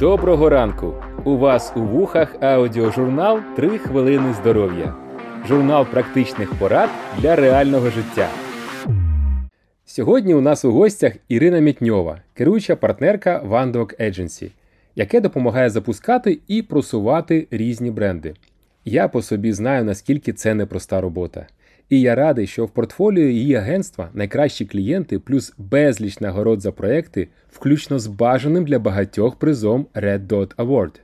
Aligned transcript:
Доброго 0.00 0.48
ранку! 0.48 0.94
У 1.24 1.36
вас 1.36 1.72
у 1.76 1.80
вухах 1.80 2.36
аудіожурнал 2.42 3.40
«3 3.58 3.78
хвилини 3.78 4.34
здоров'я. 4.34 4.94
Журнал 5.48 5.86
практичних 5.86 6.54
порад 6.54 6.90
для 7.18 7.36
реального 7.36 7.90
життя. 7.90 8.28
Сьогодні 9.84 10.34
у 10.34 10.40
нас 10.40 10.64
у 10.64 10.72
гостях 10.72 11.12
Ірина 11.28 11.58
Мітньова, 11.58 12.20
керуюча 12.34 12.76
партнерка 12.76 13.42
OneDoc 13.42 14.00
Agency, 14.00 14.50
яке 14.96 15.20
допомагає 15.20 15.70
запускати 15.70 16.38
і 16.48 16.62
просувати 16.62 17.48
різні 17.50 17.90
бренди. 17.90 18.34
Я 18.84 19.08
по 19.08 19.22
собі 19.22 19.52
знаю, 19.52 19.84
наскільки 19.84 20.32
це 20.32 20.54
непроста 20.54 21.00
робота. 21.00 21.46
І 21.90 22.00
я 22.00 22.14
радий, 22.14 22.46
що 22.46 22.64
в 22.64 22.70
портфоліо 22.70 23.24
її 23.24 23.54
агентства 23.54 24.10
найкращі 24.14 24.66
клієнти 24.66 25.18
плюс 25.18 25.54
безліч 25.58 26.20
нагород 26.20 26.60
за 26.60 26.72
проекти, 26.72 27.28
включно 27.50 27.98
з 27.98 28.06
бажаним 28.06 28.64
для 28.64 28.78
багатьох 28.78 29.36
призом 29.36 29.86
Red 29.94 30.26
Dot 30.26 30.54
Award. 30.54 31.00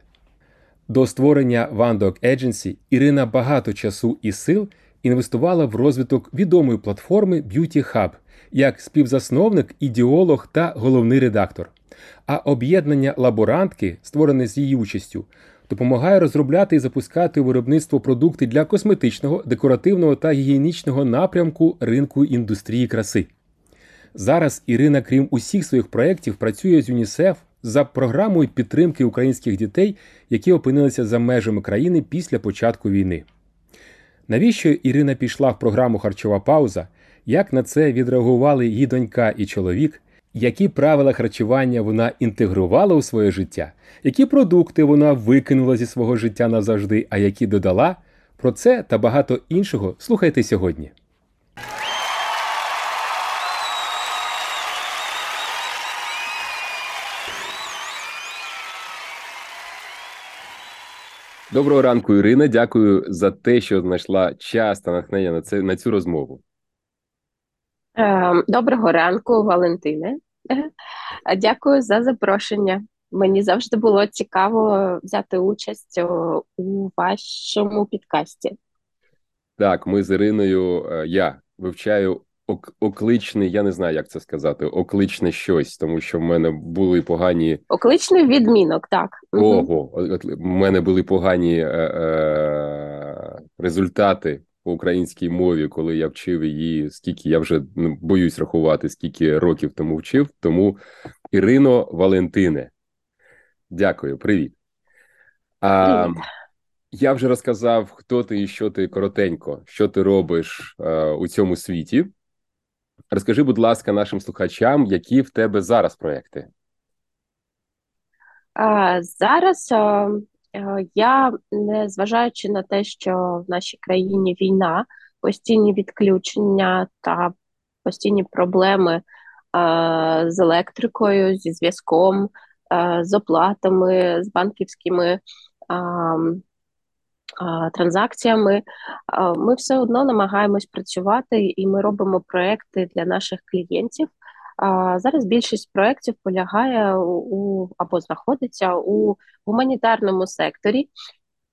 До 0.89 1.07
створення 1.07 1.69
OneDoc 1.77 2.25
Agency 2.25 2.77
Ірина 2.91 3.27
багато 3.27 3.73
часу 3.73 4.19
і 4.23 4.33
сил 4.33 4.69
інвестувала 5.03 5.65
в 5.65 5.75
розвиток 5.75 6.35
відомої 6.35 6.79
платформи 6.79 7.41
Beauty 7.41 7.95
Hub 7.95 8.11
як 8.53 8.81
співзасновник, 8.81 9.75
ідеолог 9.81 10.49
та 10.53 10.73
головний 10.77 11.21
редактор. 11.21 11.71
А 12.27 12.37
об'єднання 12.37 13.15
лаборантки, 13.17 13.97
створене 14.03 14.47
з 14.47 14.59
її 14.59 14.77
участю, 14.77 15.25
допомагає 15.71 16.21
розробляти 16.21 16.77
і 16.77 16.79
запускати 16.79 17.41
виробництво 17.41 18.01
продукти 18.01 18.47
для 18.47 18.65
косметичного, 18.65 19.43
декоративного 19.47 20.17
та 20.17 20.33
гігієнічного 20.33 21.05
напрямку 21.05 21.77
ринку 21.81 22.25
індустрії 22.25 22.87
краси. 22.87 23.27
Зараз 24.15 24.63
Ірина, 24.67 25.03
крім 25.03 25.29
усіх 25.31 25.65
своїх 25.65 25.87
проєктів, 25.87 26.37
працює 26.37 26.83
з 26.83 26.89
ЮНІСЕФ 26.89 27.37
за 27.63 27.85
програмою 27.85 28.49
підтримки 28.49 29.05
українських 29.05 29.57
дітей, 29.57 29.97
які 30.31 30.53
опинилися 30.53 31.05
за 31.05 31.19
межами 31.19 31.61
країни 31.61 32.03
після 32.09 32.39
початку 32.39 32.91
війни. 32.91 33.25
Навіщо 34.29 34.69
Ірина 34.69 35.15
пішла 35.15 35.51
в 35.51 35.59
програму 35.59 35.99
Харчова 35.99 36.41
пауза? 36.41 36.89
Як 37.27 37.53
на 37.53 37.63
це 37.63 37.93
відреагували 37.93 38.67
її 38.67 38.87
донька 38.87 39.35
і 39.37 39.47
чоловік? 39.47 40.03
Які 40.39 40.69
правила 40.69 41.13
харчування 41.13 41.83
вона 41.83 42.13
інтегрувала 42.19 42.95
у 42.95 43.03
своє 43.03 43.31
життя, 43.31 43.73
які 44.03 44.27
продукти 44.27 44.85
вона 44.85 45.13
викинула 45.13 45.77
зі 45.77 45.87
свого 45.87 46.17
життя 46.17 46.49
назавжди, 46.49 47.07
а 47.11 47.19
які 47.19 47.47
додала? 47.47 47.97
Про 48.37 48.53
це 48.53 48.83
та 48.83 48.99
багато 48.99 49.39
іншого 49.49 49.95
слухайте 49.99 50.43
сьогодні. 50.43 50.91
Доброго 61.53 61.83
ранку, 61.83 62.15
Ірина. 62.15 62.49
Дякую 62.49 63.05
за 63.09 63.31
те, 63.31 63.61
що 63.61 63.81
знайшла 63.81 64.35
час 64.35 64.81
та 64.81 64.93
натхнення 64.93 65.33
на 65.33 65.43
це 65.43 65.63
на 65.63 65.77
цю 65.77 65.91
розмову. 65.91 66.41
Ем, 67.95 68.45
доброго 68.49 68.93
ранку, 68.93 69.43
Валентине. 69.43 70.17
Дякую 71.37 71.83
за 71.83 72.03
запрошення. 72.03 72.83
Мені 73.13 73.43
завжди 73.43 73.77
було 73.77 74.07
цікаво 74.07 75.01
взяти 75.03 75.39
участь 75.39 76.01
у 76.57 76.91
вашому 76.97 77.87
підкасті. 77.87 78.57
Так, 79.59 79.87
ми 79.87 80.03
з 80.03 80.11
Іриною. 80.11 80.87
Е, 80.91 81.07
я 81.07 81.41
вивчаю 81.59 82.21
окличний, 82.81 83.51
я 83.51 83.63
не 83.63 83.73
знаю, 83.73 83.95
як 83.95 84.09
це 84.09 84.21
сказати, 84.21 84.67
окличне 84.67 85.33
щось, 85.33 85.77
тому 85.77 86.01
що 86.01 86.19
в 86.19 86.23
мене 86.23 86.51
були 86.51 87.03
погані. 87.03 87.59
Окличний 87.69 88.27
відмінок, 88.27 88.89
так. 88.89 89.11
Ого, 89.33 89.91
в 90.25 90.41
мене 90.41 90.81
були 90.81 91.03
погані 91.03 91.59
е, 91.59 91.67
е, 91.67 93.41
результати 93.59 94.41
по 94.67 94.73
українській 94.73 95.29
мові, 95.29 95.69
коли 95.69 95.97
я 95.97 96.09
вчив 96.09 96.45
її, 96.45 96.91
скільки 96.91 97.29
я 97.29 97.39
вже 97.39 97.63
ну, 97.77 97.99
боюсь 98.01 98.39
рахувати, 98.39 98.89
скільки 98.89 99.39
років 99.39 99.73
тому 99.73 99.97
вчив. 99.97 100.29
Тому 100.41 100.79
Ірино 101.31 101.89
Валентине, 101.93 102.71
дякую, 103.71 104.19
привіт. 104.19 104.55
А, 105.61 106.03
привіт. 106.03 106.19
Я 106.91 107.13
вже 107.13 107.29
розказав, 107.29 107.91
хто 107.91 108.23
ти 108.23 108.43
і 108.43 108.47
що 108.47 108.71
ти 108.71 108.89
коротенько, 108.89 109.63
що 109.65 109.89
ти 109.89 110.03
робиш 110.03 110.77
е, 110.81 111.11
у 111.11 111.29
цьому 111.29 111.57
світі. 111.57 112.07
Розкажи, 113.11 113.43
будь 113.43 113.59
ласка, 113.59 113.93
нашим 113.93 114.21
слухачам, 114.21 114.87
які 114.87 115.21
в 115.21 115.31
тебе 115.31 115.63
зараз 115.63 115.97
проекти? 115.97 116.49
А, 118.55 119.03
Зараз 119.03 119.73
а, 119.73 120.11
я, 120.95 121.33
незважаючи 121.53 122.49
на 122.49 122.63
те, 122.63 122.85
що 122.85 123.45
в 123.49 123.51
нашій 123.51 123.79
країні 123.81 124.37
війна, 124.41 124.87
постійні 125.21 125.73
відключення 125.73 126.89
та 127.01 127.33
постійні 127.85 128.25
проблеми 128.25 129.03
а, 129.53 130.25
з 130.29 130.39
електрикою, 130.39 131.37
зі 131.37 131.53
зв'язком, 131.53 132.29
з 133.01 133.15
оплатами, 133.15 134.25
з 134.25 134.33
банківськими 134.33 135.21
транзакціями, 137.75 138.63
ми 139.37 139.55
все 139.55 139.79
одно 139.79 140.05
намагаємось 140.05 140.67
працювати 140.67 141.55
і 141.57 141.67
ми 141.67 141.81
робимо 141.81 142.23
проекти 142.27 142.89
для 142.95 143.05
наших 143.05 143.41
клієнтів. 143.51 144.09
Зараз 144.97 145.25
більшість 145.25 145.73
проєктів 145.73 146.15
полягає 146.23 146.97
у 146.99 147.69
або 147.79 148.01
знаходиться 148.01 148.75
у 148.75 149.17
гуманітарному 149.47 150.27
секторі, 150.27 150.89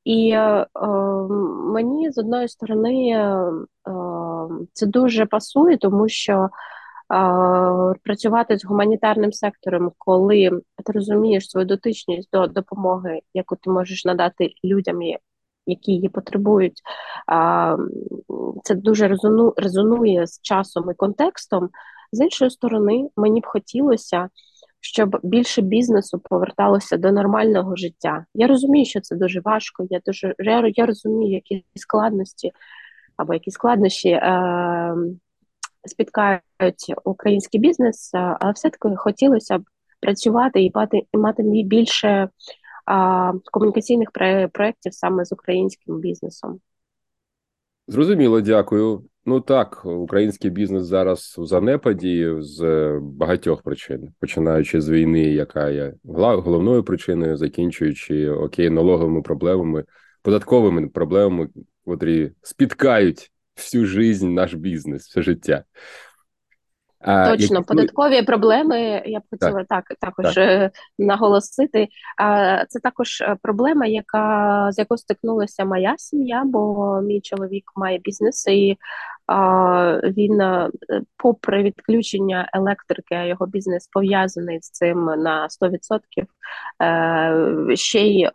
і 0.03 0.29
е, 0.29 0.67
мені 1.73 2.11
з 2.11 2.17
одної 2.17 2.47
сторони 2.47 3.09
е, 3.09 3.43
це 4.73 4.85
дуже 4.85 5.25
пасує, 5.25 5.77
тому 5.77 6.09
що 6.09 6.33
е, 6.33 6.49
працювати 8.03 8.57
з 8.57 8.65
гуманітарним 8.65 9.31
сектором, 9.31 9.91
коли 9.97 10.49
ти 10.85 10.91
розумієш 10.91 11.49
свою 11.49 11.65
дотичність 11.65 12.29
до 12.33 12.47
допомоги, 12.47 13.19
яку 13.33 13.55
ти 13.55 13.69
можеш 13.69 14.05
надати 14.05 14.49
людям, 14.63 15.01
які 15.65 15.91
її 15.91 16.09
потребують, 16.09 16.81
це 18.63 18.75
дуже 18.75 19.17
резонує 19.57 20.27
з 20.27 20.41
часом 20.41 20.91
і 20.91 20.93
контекстом. 20.93 21.69
З 22.13 22.21
іншої 22.21 22.51
сторони, 22.51 23.09
мені 23.17 23.41
б 23.41 23.45
хотілося, 23.45 24.29
щоб 24.79 25.19
більше 25.23 25.61
бізнесу 25.61 26.19
поверталося 26.19 26.97
до 26.97 27.11
нормального 27.11 27.75
життя. 27.75 28.25
Я 28.33 28.47
розумію, 28.47 28.85
що 28.85 29.01
це 29.01 29.15
дуже 29.15 29.41
важко. 29.41 29.85
Я 29.89 30.01
дуже 30.05 30.35
я 30.75 30.85
розумію, 30.85 31.33
які 31.33 31.65
складності 31.75 32.51
або 33.17 33.33
які 33.33 33.51
складнощі 33.51 34.09
е, 34.09 34.95
спіткають 35.85 36.93
український 37.03 37.59
бізнес, 37.59 38.11
але 38.13 38.51
все-таки 38.51 38.95
хотілося 38.95 39.57
б 39.57 39.63
працювати 39.99 40.63
і 40.63 40.71
мати, 40.75 41.01
мати 41.13 41.43
більше 41.43 42.29
а, 42.85 43.31
комунікаційних 43.51 44.11
проєктів 44.51 44.93
саме 44.93 45.25
з 45.25 45.31
українським 45.31 45.99
бізнесом. 45.99 46.59
Зрозуміло, 47.87 48.41
дякую. 48.41 49.03
Ну 49.25 49.41
так, 49.41 49.85
український 49.85 50.51
бізнес 50.51 50.83
зараз 50.83 51.35
у 51.37 51.45
занепаді 51.45 52.33
з 52.39 52.89
багатьох 53.01 53.61
причин, 53.61 54.09
починаючи 54.19 54.81
з 54.81 54.89
війни, 54.89 55.23
яка 55.23 55.69
є 55.69 55.93
головною 56.03 56.83
причиною, 56.83 57.37
закінчуючи 57.37 58.29
окей, 58.29 58.69
налоговими 58.69 59.21
проблемами, 59.21 59.83
податковими 60.21 60.87
проблемами, 60.87 61.49
котрі 61.85 62.31
спіткають 62.41 63.31
всю 63.55 63.85
жизнь 63.85 64.33
наш 64.33 64.53
бізнес, 64.53 65.07
все 65.07 65.21
життя. 65.21 65.63
Точно, 67.05 67.55
які... 67.55 67.67
податкові 67.67 68.21
проблеми, 68.21 69.03
я 69.05 69.19
б 69.19 69.23
хотіла 69.31 69.63
так, 69.63 69.87
так 69.87 69.97
також 69.99 70.33
так. 70.33 70.37
Е, 70.37 70.71
наголосити. 70.99 71.87
Це 72.69 72.79
також 72.83 73.21
е, 73.21 73.37
проблема, 73.41 73.85
яка 73.85 74.67
з 74.71 74.77
якою 74.77 74.97
стикнулася 74.97 75.65
моя 75.65 75.95
сім'я, 75.97 76.43
бо 76.45 77.01
мій 77.01 77.21
чоловік 77.21 77.63
має 77.75 77.97
бізнес, 77.97 78.47
і 78.47 78.77
він, 80.03 80.41
е, 80.41 80.69
попри 81.17 81.63
відключення 81.63 82.49
електрики, 82.53 83.27
його 83.27 83.47
бізнес 83.47 83.87
пов'язаний 83.87 84.61
з 84.61 84.69
цим 84.69 85.05
на 85.05 85.49
100%, 85.49 86.27
е, 86.81 87.75
ще 87.75 87.99
й 87.99 88.29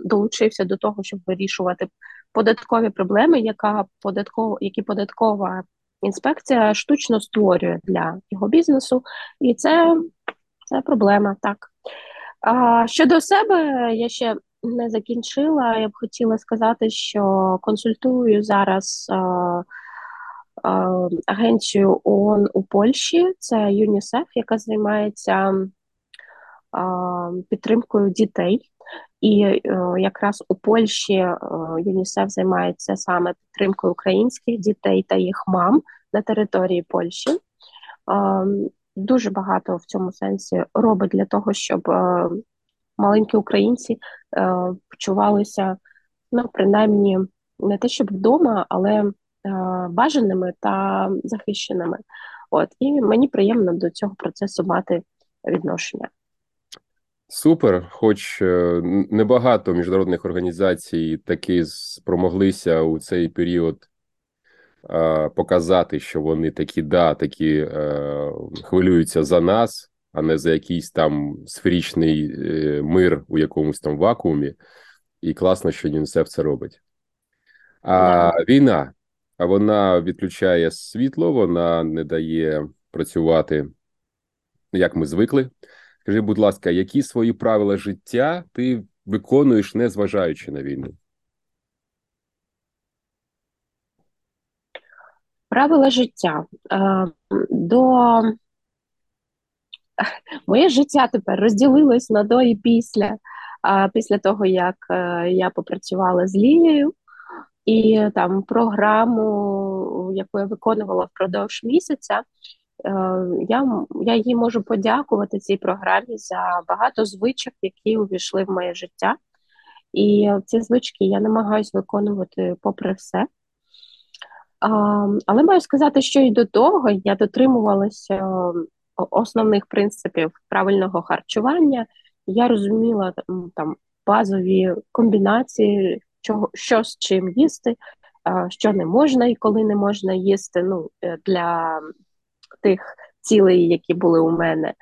долучився 0.00 0.64
до 0.64 0.76
того, 0.76 1.02
щоб 1.02 1.20
вирішувати 1.26 1.88
податкові 2.32 2.90
проблеми, 2.90 3.40
яка 3.40 3.84
податкова, 4.02 4.58
які 4.60 4.82
податкова 4.82 5.62
інспекція 6.02 6.74
штучно 6.74 7.20
створює 7.20 7.78
для 7.84 8.20
його 8.30 8.48
бізнесу, 8.48 9.02
і 9.40 9.54
це 9.54 9.96
це 10.66 10.80
проблема. 10.80 11.36
Так 11.42 11.70
а 12.40 12.86
щодо 12.86 13.20
себе, 13.20 13.90
я 13.94 14.08
ще 14.08 14.36
не 14.62 14.90
закінчила. 14.90 15.76
Я 15.76 15.88
б 15.88 15.90
хотіла 15.94 16.38
сказати, 16.38 16.90
що 16.90 17.58
консультую 17.62 18.42
зараз. 18.42 19.06
А, 19.12 19.62
Агенцію 21.26 22.00
ООН 22.04 22.48
у 22.54 22.62
Польщі 22.62 23.32
це 23.38 23.72
ЮНІСЕФ, 23.72 24.26
яка 24.34 24.58
займається 24.58 25.54
підтримкою 27.50 28.10
дітей. 28.10 28.70
І 29.20 29.42
е, 29.42 29.60
якраз 29.98 30.44
у 30.48 30.54
Польщі 30.54 31.14
е, 31.14 31.38
ЮНІСЕФ 31.78 32.30
займається 32.30 32.96
саме 32.96 33.34
підтримкою 33.34 33.92
українських 33.92 34.58
дітей 34.58 35.02
та 35.08 35.14
їх 35.16 35.44
мам 35.46 35.82
на 36.12 36.22
території 36.22 36.82
Польщі. 36.82 37.30
Е, 37.30 37.38
дуже 38.96 39.30
багато 39.30 39.76
в 39.76 39.84
цьому 39.84 40.12
сенсі 40.12 40.64
робить 40.74 41.10
для 41.10 41.24
того, 41.24 41.52
щоб 41.52 41.88
маленькі 42.98 43.38
українці 43.38 43.98
почувалися, 44.90 45.76
ну, 46.32 46.48
принаймні, 46.52 47.18
не 47.58 47.78
те, 47.78 47.88
щоб 47.88 48.06
вдома, 48.06 48.66
але 48.68 49.12
бажаними 49.90 50.52
та 50.60 51.08
захищеними. 51.24 51.98
От 52.50 52.68
і 52.80 53.00
мені 53.00 53.28
приємно 53.28 53.72
до 53.72 53.90
цього 53.90 54.14
процесу 54.14 54.64
мати 54.64 55.02
відношення. 55.44 56.08
Супер, 57.28 57.88
хоч 57.90 58.42
е, 58.42 58.80
небагато 59.10 59.74
міжнародних 59.74 60.24
організацій 60.24 61.16
таки 61.24 61.64
спромоглися 61.64 62.80
у 62.80 62.98
цей 62.98 63.28
період 63.28 63.88
е, 64.90 65.28
показати, 65.28 66.00
що 66.00 66.20
вони 66.20 66.50
такі 66.50 66.82
да, 66.82 67.14
такі 67.14 67.56
е, 67.56 68.32
хвилюються 68.64 69.24
за 69.24 69.40
нас, 69.40 69.90
а 70.12 70.22
не 70.22 70.38
за 70.38 70.52
якийсь 70.52 70.90
там 70.90 71.36
сферічний 71.46 72.32
е, 72.32 72.82
мир 72.82 73.24
у 73.28 73.38
якомусь 73.38 73.80
там 73.80 73.98
вакуумі. 73.98 74.54
І 75.20 75.34
класно, 75.34 75.72
що 75.72 75.88
ЮНІСЕФ 75.88 76.28
це 76.28 76.42
робить. 76.42 76.82
А 77.82 78.30
війна 78.48 78.92
вона 79.38 80.00
відключає 80.00 80.70
світло, 80.70 81.32
вона 81.32 81.84
не 81.84 82.04
дає 82.04 82.68
працювати, 82.90 83.66
як 84.72 84.96
ми 84.96 85.06
звикли. 85.06 85.50
Скажи, 86.06 86.20
будь 86.20 86.38
ласка, 86.38 86.70
які 86.70 87.02
свої 87.02 87.32
правила 87.32 87.76
життя 87.76 88.44
ти 88.52 88.84
виконуєш, 89.06 89.74
не 89.74 89.88
зважаючи 89.88 90.50
на 90.50 90.62
війну? 90.62 90.88
Правила 95.48 95.90
життя. 95.90 96.44
Е, 96.72 97.06
до 97.50 98.22
моє 100.46 100.68
життя 100.68 101.08
тепер 101.08 101.40
розділилось 101.40 102.10
на 102.10 102.24
до 102.24 102.42
і 102.42 102.56
після. 102.56 103.16
Після 103.92 104.18
того, 104.18 104.46
як 104.46 104.76
е, 104.90 105.30
я 105.30 105.50
попрацювала 105.50 106.26
з 106.26 106.34
Лілією, 106.34 106.94
і 107.64 108.08
там 108.14 108.42
програму, 108.42 110.12
яку 110.14 110.38
я 110.38 110.44
виконувала 110.44 111.04
впродовж 111.04 111.60
місяця, 111.64 112.22
я 113.48 113.84
я 114.02 114.14
їй 114.14 114.34
можу 114.36 114.62
подякувати 114.62 115.38
цій 115.38 115.56
програмі 115.56 116.18
за 116.18 116.60
багато 116.68 117.04
звичок, 117.04 117.54
які 117.62 117.96
увійшли 117.96 118.44
в 118.44 118.50
моє 118.50 118.74
життя. 118.74 119.16
І 119.92 120.30
ці 120.46 120.60
звички 120.60 121.04
я 121.04 121.20
намагаюся 121.20 121.70
виконувати 121.74 122.56
попри 122.60 122.92
все. 122.92 123.26
Але 125.26 125.42
маю 125.42 125.60
сказати, 125.60 126.02
що 126.02 126.20
і 126.20 126.30
до 126.30 126.44
того 126.44 126.88
я 127.04 127.14
дотримувалася 127.14 128.52
основних 128.96 129.66
принципів 129.66 130.30
правильного 130.48 131.02
харчування. 131.02 131.86
Я 132.26 132.48
розуміла 132.48 133.12
там 133.54 133.76
базові 134.06 134.74
комбінації, 134.92 136.02
чого, 136.20 136.50
що 136.54 136.84
з 136.84 136.96
чим 136.98 137.28
їсти, 137.28 137.76
що 138.48 138.72
не 138.72 138.86
можна 138.86 139.26
і 139.26 139.34
коли 139.34 139.64
не 139.64 139.76
можна 139.76 140.14
їсти. 140.14 140.62
Ну, 140.62 140.90
е, 141.04 141.18
для 141.26 141.80
тих 142.66 142.80
цілей, 143.20 143.68
які 143.68 143.94
були 143.94 144.20
у 144.20 144.30
мене. 144.30 144.74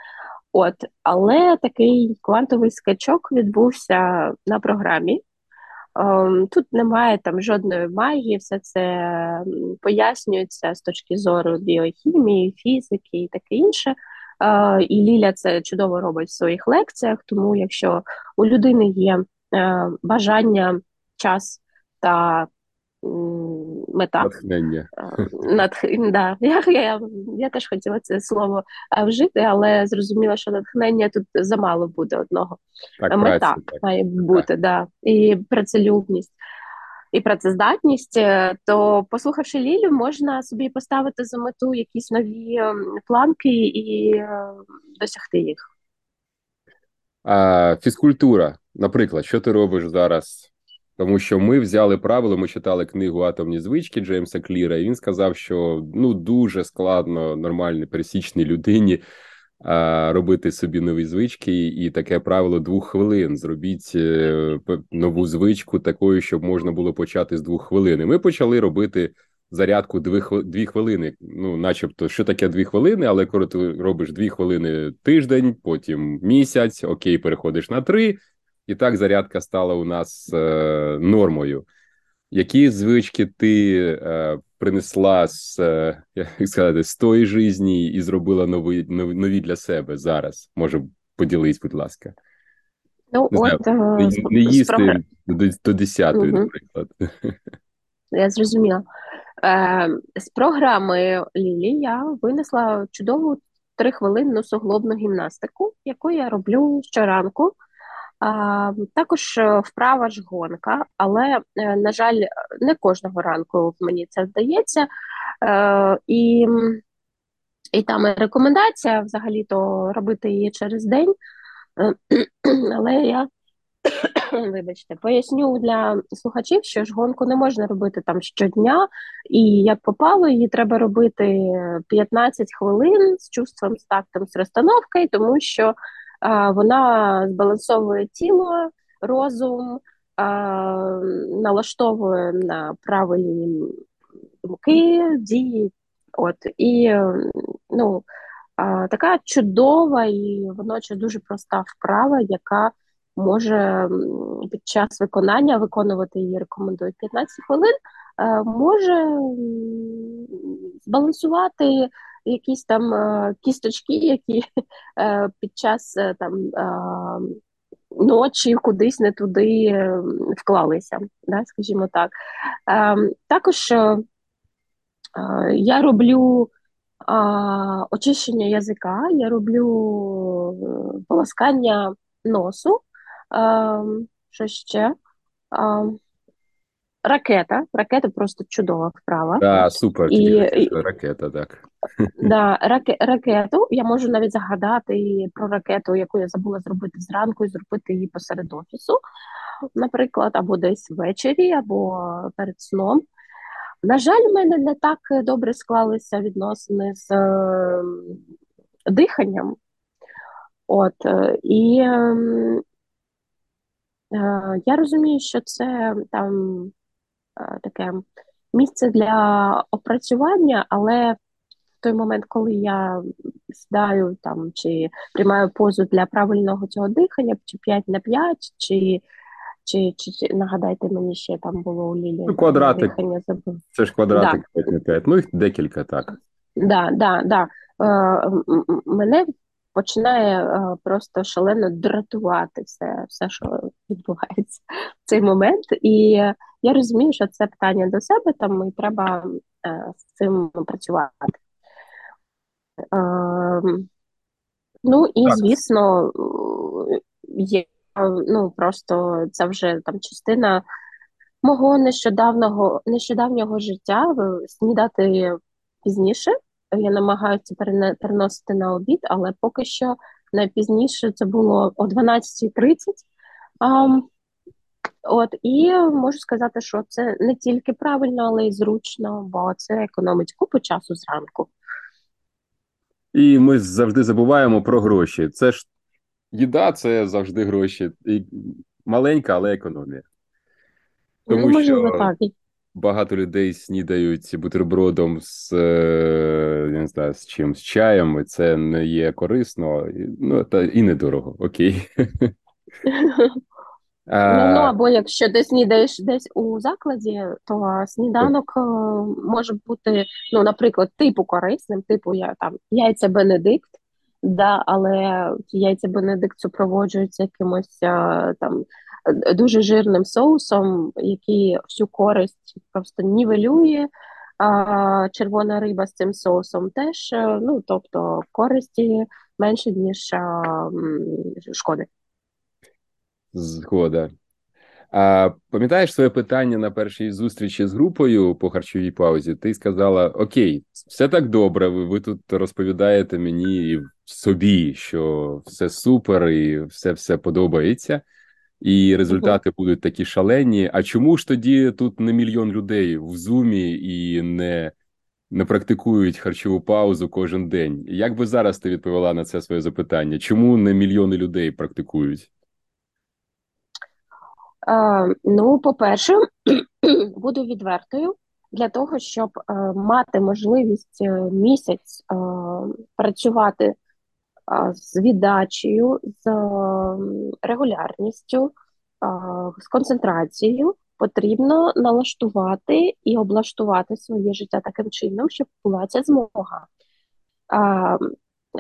От, 0.52 0.74
але 1.02 1.56
такий 1.56 2.18
квантовий 2.22 2.70
скачок 2.70 3.32
відбувся 3.32 4.32
на 4.46 4.60
програмі. 4.60 5.20
Ем, 6.00 6.48
тут 6.50 6.72
немає 6.72 7.18
там 7.18 7.42
жодної 7.42 7.88
магії, 7.88 8.36
все 8.36 8.58
це 8.58 9.10
пояснюється 9.82 10.74
з 10.74 10.82
точки 10.82 11.16
зору 11.16 11.58
біохімії, 11.58 12.54
фізики 12.56 13.08
і 13.12 13.28
таке 13.28 13.54
інше. 13.54 13.94
Е, 14.40 14.82
і 14.82 15.02
Ліля 15.02 15.32
це 15.32 15.62
чудово 15.62 16.00
робить 16.00 16.28
в 16.28 16.36
своїх 16.36 16.68
лекціях. 16.68 17.18
Тому, 17.26 17.56
якщо 17.56 18.02
у 18.36 18.46
людини 18.46 18.86
є 18.86 19.18
е, 19.54 19.90
бажання, 20.02 20.80
час 21.16 21.60
та 22.00 22.46
мета. 23.94 24.22
Натхнення. 24.22 24.88
Натх... 25.32 25.84
Да. 25.98 26.36
Я, 26.40 26.62
я, 26.66 27.00
я 27.38 27.50
теж 27.50 27.68
хотіла 27.68 28.00
це 28.00 28.20
слово 28.20 28.62
вжити, 29.06 29.40
але 29.40 29.86
зрозуміла, 29.86 30.36
що 30.36 30.50
натхнення 30.50 31.08
тут 31.08 31.24
замало 31.34 31.88
буде 31.88 32.16
одного. 32.16 32.58
Так, 33.00 33.18
Мета 33.18 33.38
праця, 33.38 33.56
так. 33.66 33.82
має 33.82 34.04
бути, 34.04 34.46
так. 34.46 34.60
да. 34.60 34.86
і 35.02 35.36
працелюбність. 35.50 36.32
І 37.12 37.20
працездатність, 37.20 38.16
е, 38.16 38.56
то 38.66 39.06
послухавши 39.10 39.58
Лілю, 39.58 39.90
можна 39.90 40.42
собі 40.42 40.68
поставити 40.68 41.24
за 41.24 41.38
мету 41.38 41.74
якісь 41.74 42.10
нові 42.10 42.60
планки 43.06 43.48
і 43.66 44.16
е, 44.16 44.50
досягти 45.00 45.38
їх. 45.38 45.58
А, 47.24 47.76
Фізкультура, 47.82 48.58
наприклад, 48.74 49.24
що 49.24 49.40
ти 49.40 49.52
робиш 49.52 49.88
зараз 49.88 50.53
тому 50.96 51.18
що 51.18 51.38
ми 51.38 51.60
взяли 51.60 51.98
правило, 51.98 52.36
ми 52.36 52.48
читали 52.48 52.86
книгу 52.86 53.20
Атомні 53.20 53.60
звички 53.60 54.00
Джеймса 54.00 54.40
Кліра, 54.40 54.76
і 54.76 54.84
він 54.84 54.94
сказав, 54.94 55.36
що 55.36 55.86
ну 55.94 56.14
дуже 56.14 56.64
складно 56.64 57.36
нормальній 57.36 57.86
пересічній 57.86 58.44
людині 58.44 59.02
а, 59.64 60.12
робити 60.12 60.52
собі 60.52 60.80
нові 60.80 61.04
звички, 61.04 61.66
і 61.66 61.90
таке 61.90 62.20
правило 62.20 62.60
двох 62.60 62.86
хвилин. 62.86 63.36
Зробіть 63.36 63.92
е, 63.94 64.58
нову 64.92 65.26
звичку 65.26 65.78
такою, 65.78 66.20
щоб 66.20 66.44
можна 66.44 66.72
було 66.72 66.94
почати 66.94 67.38
з 67.38 67.42
двох 67.42 67.66
хвилин. 67.66 68.06
Ми 68.06 68.18
почали 68.18 68.60
робити. 68.60 69.10
Зарядку 69.50 70.00
дві 70.44 70.66
хвилини, 70.66 71.14
ну, 71.20 71.56
начебто, 71.56 72.08
що 72.08 72.24
таке 72.24 72.48
дві 72.48 72.64
хвилини, 72.64 73.06
але 73.06 73.26
коли 73.26 73.46
ти 73.46 73.72
робиш 73.72 74.12
дві 74.12 74.28
хвилини 74.28 74.92
тиждень, 75.02 75.56
потім 75.62 76.18
місяць, 76.22 76.84
окей, 76.84 77.18
переходиш 77.18 77.70
на 77.70 77.82
три, 77.82 78.18
і 78.66 78.74
так 78.74 78.96
зарядка 78.96 79.40
стала 79.40 79.74
у 79.74 79.84
нас 79.84 80.30
е, 80.34 80.98
нормою. 81.00 81.64
Які 82.30 82.70
звички 82.70 83.26
ти 83.26 83.76
е, 84.02 84.38
принесла 84.58 85.28
з 85.28 85.58
е, 85.58 86.02
як 86.14 86.48
сказати, 86.48 86.84
з 86.84 86.96
тої 86.96 87.26
житті 87.26 87.86
і 87.86 88.02
зробила 88.02 88.46
нові, 88.46 88.86
нові 88.88 89.40
для 89.40 89.56
себе 89.56 89.96
зараз? 89.96 90.50
Може, 90.56 90.82
поділись, 91.16 91.60
будь 91.60 91.74
ласка. 91.74 92.14
Ну, 93.12 93.28
не, 93.32 93.38
от, 93.40 93.62
знаю, 93.62 93.96
не, 93.96 94.10
не 94.30 94.40
їсти 94.40 94.74
прогр... 94.76 95.02
до, 95.64 95.72
10 95.72 96.16
угу. 96.16 96.26
наприклад. 96.26 96.88
Я 98.10 98.30
зрозуміла. 98.30 98.82
Е, 99.44 99.88
З 100.16 100.28
програми 100.28 101.24
Лілі 101.36 101.80
я 101.80 102.04
винесла 102.22 102.86
чудову 102.90 103.38
трихвилинну 103.76 104.42
суглобну 104.42 104.96
гімнастику, 104.96 105.72
яку 105.84 106.10
я 106.10 106.28
роблю 106.28 106.80
щоранку. 106.84 107.52
Також 108.94 109.38
е, 109.38 109.62
вправа 109.64 110.08
ж 110.08 110.22
гонка, 110.26 110.84
але, 110.96 111.40
е, 111.56 111.76
на 111.76 111.92
жаль, 111.92 112.20
не 112.60 112.74
кожного 112.74 113.22
ранку 113.22 113.74
мені 113.80 114.06
це 114.10 114.24
вдається. 114.24 114.86
Е, 115.44 115.98
і 116.06 116.46
і 117.72 117.82
там 117.82 118.06
рекомендація 118.06 119.00
взагалі-то 119.00 119.92
робити 119.92 120.30
її 120.30 120.50
через 120.50 120.84
день. 120.84 121.14
Але 122.76 122.94
я 122.94 123.28
вибачте, 124.32 124.96
поясню 124.96 125.58
для 125.58 126.02
слухачів, 126.12 126.64
що 126.64 126.84
ж 126.84 126.94
гонку 126.94 127.26
не 127.26 127.36
можна 127.36 127.66
робити 127.66 128.02
там 128.06 128.22
щодня, 128.22 128.88
і 129.30 129.62
як 129.62 129.80
попало, 129.80 130.28
її 130.28 130.48
треба 130.48 130.78
робити 130.78 131.40
15 131.88 132.48
хвилин 132.58 133.16
з 133.18 133.30
чувством, 133.30 133.76
з 133.76 133.84
тактом, 133.84 134.26
з 134.26 134.36
розстановкою, 134.36 135.08
тому 135.08 135.40
що 135.40 135.74
вона 136.54 137.28
збалансовує 137.30 138.06
тіло, 138.06 138.70
розум, 139.00 139.80
налаштовує 141.42 142.32
на 142.32 142.74
правильні 142.82 143.68
думки, 144.44 145.00
дії. 145.18 145.72
От 146.18 146.36
і 146.56 146.94
ну, 147.70 148.02
така 148.90 149.18
чудова 149.24 150.04
і 150.04 150.50
водночас 150.56 150.98
дуже 150.98 151.18
проста 151.18 151.64
вправа, 151.66 152.20
яка 152.20 152.70
може 153.16 153.88
під 154.50 154.60
час 154.64 155.00
виконання 155.00 155.56
виконувати 155.56 156.18
її 156.20 156.38
рекомендують 156.38 156.96
15 156.98 157.44
хвилин, 157.46 157.74
може 158.44 159.18
збалансувати 160.82 161.88
якісь 162.24 162.64
там 162.64 162.94
е, 162.94 163.34
кісточки, 163.40 163.94
які 163.94 164.42
е, 165.00 165.30
під 165.40 165.58
час 165.58 165.96
е, 165.96 166.14
там 166.18 166.50
ночі 167.90 168.54
кудись 168.54 169.00
не 169.00 169.12
туди 169.12 169.78
вклалися, 170.36 170.98
да, 171.22 171.42
скажімо 171.44 171.88
так. 171.92 172.10
Також 173.28 173.72
я 175.52 175.82
роблю 175.82 176.48
очищення 177.90 178.46
язика, 178.46 179.08
я 179.10 179.28
роблю 179.28 181.04
полоскання 181.08 181.94
носу. 182.24 182.80
Що 184.30 184.46
ще? 184.46 184.94
Ракета. 187.04 187.64
Ракета 187.72 188.08
просто 188.08 188.44
чудова 188.48 188.92
вправа. 188.94 189.38
Да, 189.38 189.70
супер, 189.70 190.08
І- 190.10 190.24
і- 190.62 190.68
ракета, 190.68 191.30
так. 191.30 191.68
Да, 192.18 192.58
раке, 192.62 192.96
ракету 193.00 193.66
я 193.70 193.84
можу 193.84 194.08
навіть 194.08 194.32
згадати 194.32 195.26
про 195.34 195.48
ракету, 195.48 195.96
яку 195.96 196.18
я 196.18 196.28
забула 196.28 196.60
зробити 196.60 197.00
зранку, 197.00 197.44
і 197.44 197.48
зробити 197.48 197.94
її 197.94 198.06
посеред 198.06 198.52
офісу, 198.52 198.98
наприклад, 199.74 200.30
або 200.34 200.56
десь 200.56 200.90
ввечері, 200.90 201.52
або 201.52 202.10
перед 202.36 202.60
сном. 202.60 203.02
На 203.82 203.98
жаль, 203.98 204.30
в 204.30 204.34
мене 204.34 204.58
не 204.58 204.74
так 204.74 204.98
добре 205.24 205.54
склалися 205.54 206.20
відносини 206.20 206.94
з 206.94 207.10
е, 207.10 207.82
диханням. 208.86 209.56
От, 210.66 211.06
е, 211.06 211.38
і 211.42 211.80
ем, 211.80 212.62
е, 214.14 214.62
я 214.66 214.76
розумію, 214.76 215.20
що 215.20 215.40
це 215.40 215.94
там 216.10 216.62
е, 217.40 217.58
таке 217.62 217.92
місце 218.52 218.90
для 218.90 219.64
опрацювання, 219.70 220.66
але 220.68 221.12
в 221.12 221.16
той 221.84 221.92
момент, 221.92 222.24
коли 222.28 222.54
я 222.54 223.02
сідаю 223.54 224.16
там 224.22 224.50
чи 224.54 224.88
приймаю 225.14 225.50
позу 225.50 225.84
для 225.84 226.06
правильного 226.06 226.66
цього 226.66 226.88
дихання, 226.88 227.34
чи 227.44 227.58
5 227.58 227.88
на 227.88 228.00
5, 228.00 228.36
чи, 228.56 229.00
чи, 229.64 229.94
чи, 229.96 230.10
чи 230.10 230.34
нагадайте 230.34 230.88
мені 230.88 231.14
ще 231.14 231.38
там 231.38 231.62
було 231.62 231.88
у 231.88 231.96
Лілі 231.96 232.24
Ну, 232.26 232.34
квадратик. 232.34 232.90
дихання 232.90 233.20
забув. 233.26 233.56
Це 233.72 233.84
ж 233.84 233.94
квадратик 233.94 234.50
5 234.54 234.66
на 234.66 234.80
5. 234.80 235.06
Ну, 235.06 235.16
їх 235.16 235.26
декілька 235.32 235.84
так. 235.84 236.14
Да, 236.56 236.90
да, 236.92 237.22
да. 237.24 237.48
Е, 237.84 238.30
мене 238.86 239.26
починає 239.72 240.44
е, 240.44 240.76
просто 240.84 241.24
шалено 241.24 241.70
дратувати 241.70 242.62
все, 242.62 243.04
все, 243.08 243.28
що 243.28 243.60
відбувається 243.90 244.62
в 245.04 245.08
цей 245.08 245.22
момент. 245.22 245.64
І 245.82 246.10
я 246.62 246.72
розумію, 246.72 247.12
що 247.12 247.26
це 247.26 247.46
питання 247.46 247.86
до 247.86 248.00
себе, 248.00 248.32
там 248.38 248.68
і 248.68 248.72
треба 248.72 249.24
е, 249.66 249.92
з 249.96 250.04
цим 250.04 250.50
працювати. 250.66 251.43
Ну 254.84 255.06
і 255.14 255.24
Так. 255.24 255.36
звісно, 255.36 256.12
є 257.28 257.64
ну 258.28 258.50
просто 258.56 259.24
це 259.32 259.46
вже 259.46 259.80
там 259.84 260.00
частина 260.00 260.62
мого 261.42 261.78
нещодавнього 261.78 262.82
нещодавнього 262.86 263.58
життя 263.58 264.14
снідати 264.46 265.32
пізніше. 265.84 266.30
Я 266.78 266.90
намагаюся 266.90 267.54
переносити 268.00 268.54
на 268.54 268.74
обід, 268.74 268.98
але 269.02 269.32
поки 269.40 269.64
що 269.64 269.96
найпізніше 270.32 271.12
це 271.12 271.24
було 271.24 271.72
о 271.76 271.86
12.30. 271.86 272.74
А, 273.60 273.88
от, 275.02 275.34
і 275.42 275.72
можу 275.74 276.18
сказати, 276.18 276.60
що 276.60 276.82
це 276.88 277.16
не 277.20 277.34
тільки 277.34 277.72
правильно, 277.72 278.22
але 278.22 278.46
й 278.46 278.52
зручно, 278.52 279.22
бо 279.32 279.52
це 279.56 279.74
економить 279.74 280.34
купу 280.36 280.60
часу 280.60 280.94
зранку. 280.94 281.48
І 283.14 283.38
ми 283.38 283.58
завжди 283.58 284.02
забуваємо 284.02 284.62
про 284.62 284.80
гроші. 284.80 285.28
Це 285.28 285.52
ж 285.52 285.66
їда, 286.32 286.72
це 286.72 287.06
завжди 287.06 287.44
гроші. 287.44 287.90
І 288.06 288.24
маленька, 288.86 289.34
але 289.34 289.54
економія. 289.54 290.02
Тому 291.26 291.48
ну, 291.48 291.62
що 291.62 291.96
так. 291.98 292.16
Багато 292.74 293.16
людей 293.16 293.52
снідають 293.52 294.36
бутербродом 294.36 295.20
з, 295.20 295.52
е, 295.52 296.70
я 296.74 296.80
не 296.80 296.86
знаю, 296.86 297.14
з 297.14 297.26
чим, 297.26 297.54
з 297.54 297.62
чаєм, 297.62 298.20
і 298.20 298.24
це 298.24 298.56
не 298.56 298.86
є 298.86 299.12
корисно, 299.12 299.88
ну, 300.20 300.44
та 300.44 300.62
і 300.62 300.82
недорого, 300.82 301.36
окей. 301.38 301.88
Ну, 304.06 304.54
ну 304.54 304.60
або 304.60 304.88
якщо 304.88 305.32
ти 305.32 305.44
снідаєш 305.44 305.98
десь 305.98 306.28
у 306.34 306.60
закладі, 306.60 307.24
то 307.44 307.84
сніданок 307.86 308.52
е, 308.56 308.60
може 309.24 309.54
бути, 309.66 310.04
ну, 310.32 310.42
наприклад, 310.42 310.90
типу 310.96 311.24
корисним, 311.24 311.82
типу 311.82 312.14
я 312.14 312.34
там 312.40 312.56
яйця 312.70 313.08
Бенедикт, 313.08 313.70
да, 314.22 314.62
але 314.66 315.30
яйця 315.48 315.88
Бенедикт 315.88 316.40
супроводжуються 316.40 317.22
якимось 317.22 317.78
е, 317.82 318.34
там 318.40 318.64
е, 319.26 319.34
дуже 319.34 319.62
жирним 319.62 320.04
соусом, 320.04 320.92
який 320.96 321.58
всю 321.68 321.86
користь 321.86 322.54
просто 322.72 323.02
нівелює. 323.02 323.86
А 324.38 325.08
червона 325.12 325.60
риба 325.60 325.86
з 325.86 325.92
цим 325.92 326.14
соусом 326.14 326.70
теж, 326.70 327.12
е, 327.12 327.38
ну 327.42 327.60
тобто 327.66 328.20
користі 328.32 329.04
менше, 329.38 329.70
ніж 329.70 330.12
е, 330.12 330.22
шкоди. 331.52 331.84
Згода. 333.34 334.10
А 334.96 335.30
пам'ятаєш 335.50 335.92
своє 335.94 336.10
питання 336.10 336.58
на 336.58 336.70
першій 336.70 337.12
зустрічі 337.12 337.66
з 337.66 337.74
групою 337.74 338.34
по 338.34 338.50
харчовій 338.50 338.90
паузі? 338.90 339.34
Ти 339.34 339.54
сказала: 339.54 340.08
Окей, 340.08 340.64
все 340.72 341.08
так 341.08 341.28
добре. 341.28 341.68
Ви, 341.68 341.84
ви 341.84 342.00
тут 342.00 342.20
розповідаєте 342.32 343.18
мені 343.18 343.72
і 343.72 343.80
собі, 344.04 344.74
що 344.74 345.42
все 345.46 345.68
супер, 345.68 346.28
і 346.28 346.64
все 346.64 346.92
все 346.92 347.16
подобається, 347.18 348.00
і 348.60 348.96
результати 348.96 349.50
будуть 349.56 349.80
такі 349.80 350.04
шалені. 350.04 350.70
А 350.72 350.82
чому 350.82 351.16
ж 351.16 351.28
тоді 351.28 351.72
тут 351.72 352.00
не 352.00 352.12
мільйон 352.12 352.52
людей 352.52 352.98
в 352.98 353.16
зумі 353.16 353.72
і 353.72 354.22
не, 354.22 354.72
не 355.30 355.44
практикують 355.44 356.18
харчову 356.18 356.60
паузу 356.60 357.08
кожен 357.08 357.48
день? 357.48 357.84
Як 357.88 358.16
би 358.16 358.26
зараз 358.26 358.58
ти 358.58 358.70
відповіла 358.70 359.14
на 359.14 359.24
це 359.24 359.42
своє 359.42 359.60
запитання? 359.60 360.18
Чому 360.18 360.56
не 360.56 360.74
мільйони 360.74 361.16
людей 361.16 361.50
практикують? 361.50 362.30
Е, 364.68 365.14
ну, 365.24 365.58
по-перше, 365.58 366.14
буду 367.16 367.44
відвертою 367.44 368.14
для 368.52 368.68
того, 368.68 368.98
щоб 368.98 369.30
е, 369.38 369.54
мати 369.72 370.20
можливість 370.20 371.02
е, 371.02 371.10
місяць 371.32 372.04
працювати 372.96 373.74
з 374.74 375.00
віддачею, 375.00 376.00
з 376.20 376.30
регулярністю, 377.42 378.52
з 379.58 379.68
концентрацією, 379.68 380.74
потрібно 380.98 381.72
налаштувати 381.76 382.92
і 383.04 383.16
облаштувати 383.16 383.96
своє 383.96 384.32
життя 384.32 384.60
таким 384.60 384.90
чином, 384.90 385.30
щоб 385.30 385.46
була 385.64 385.86
ця 385.86 386.02
змога. 386.02 386.66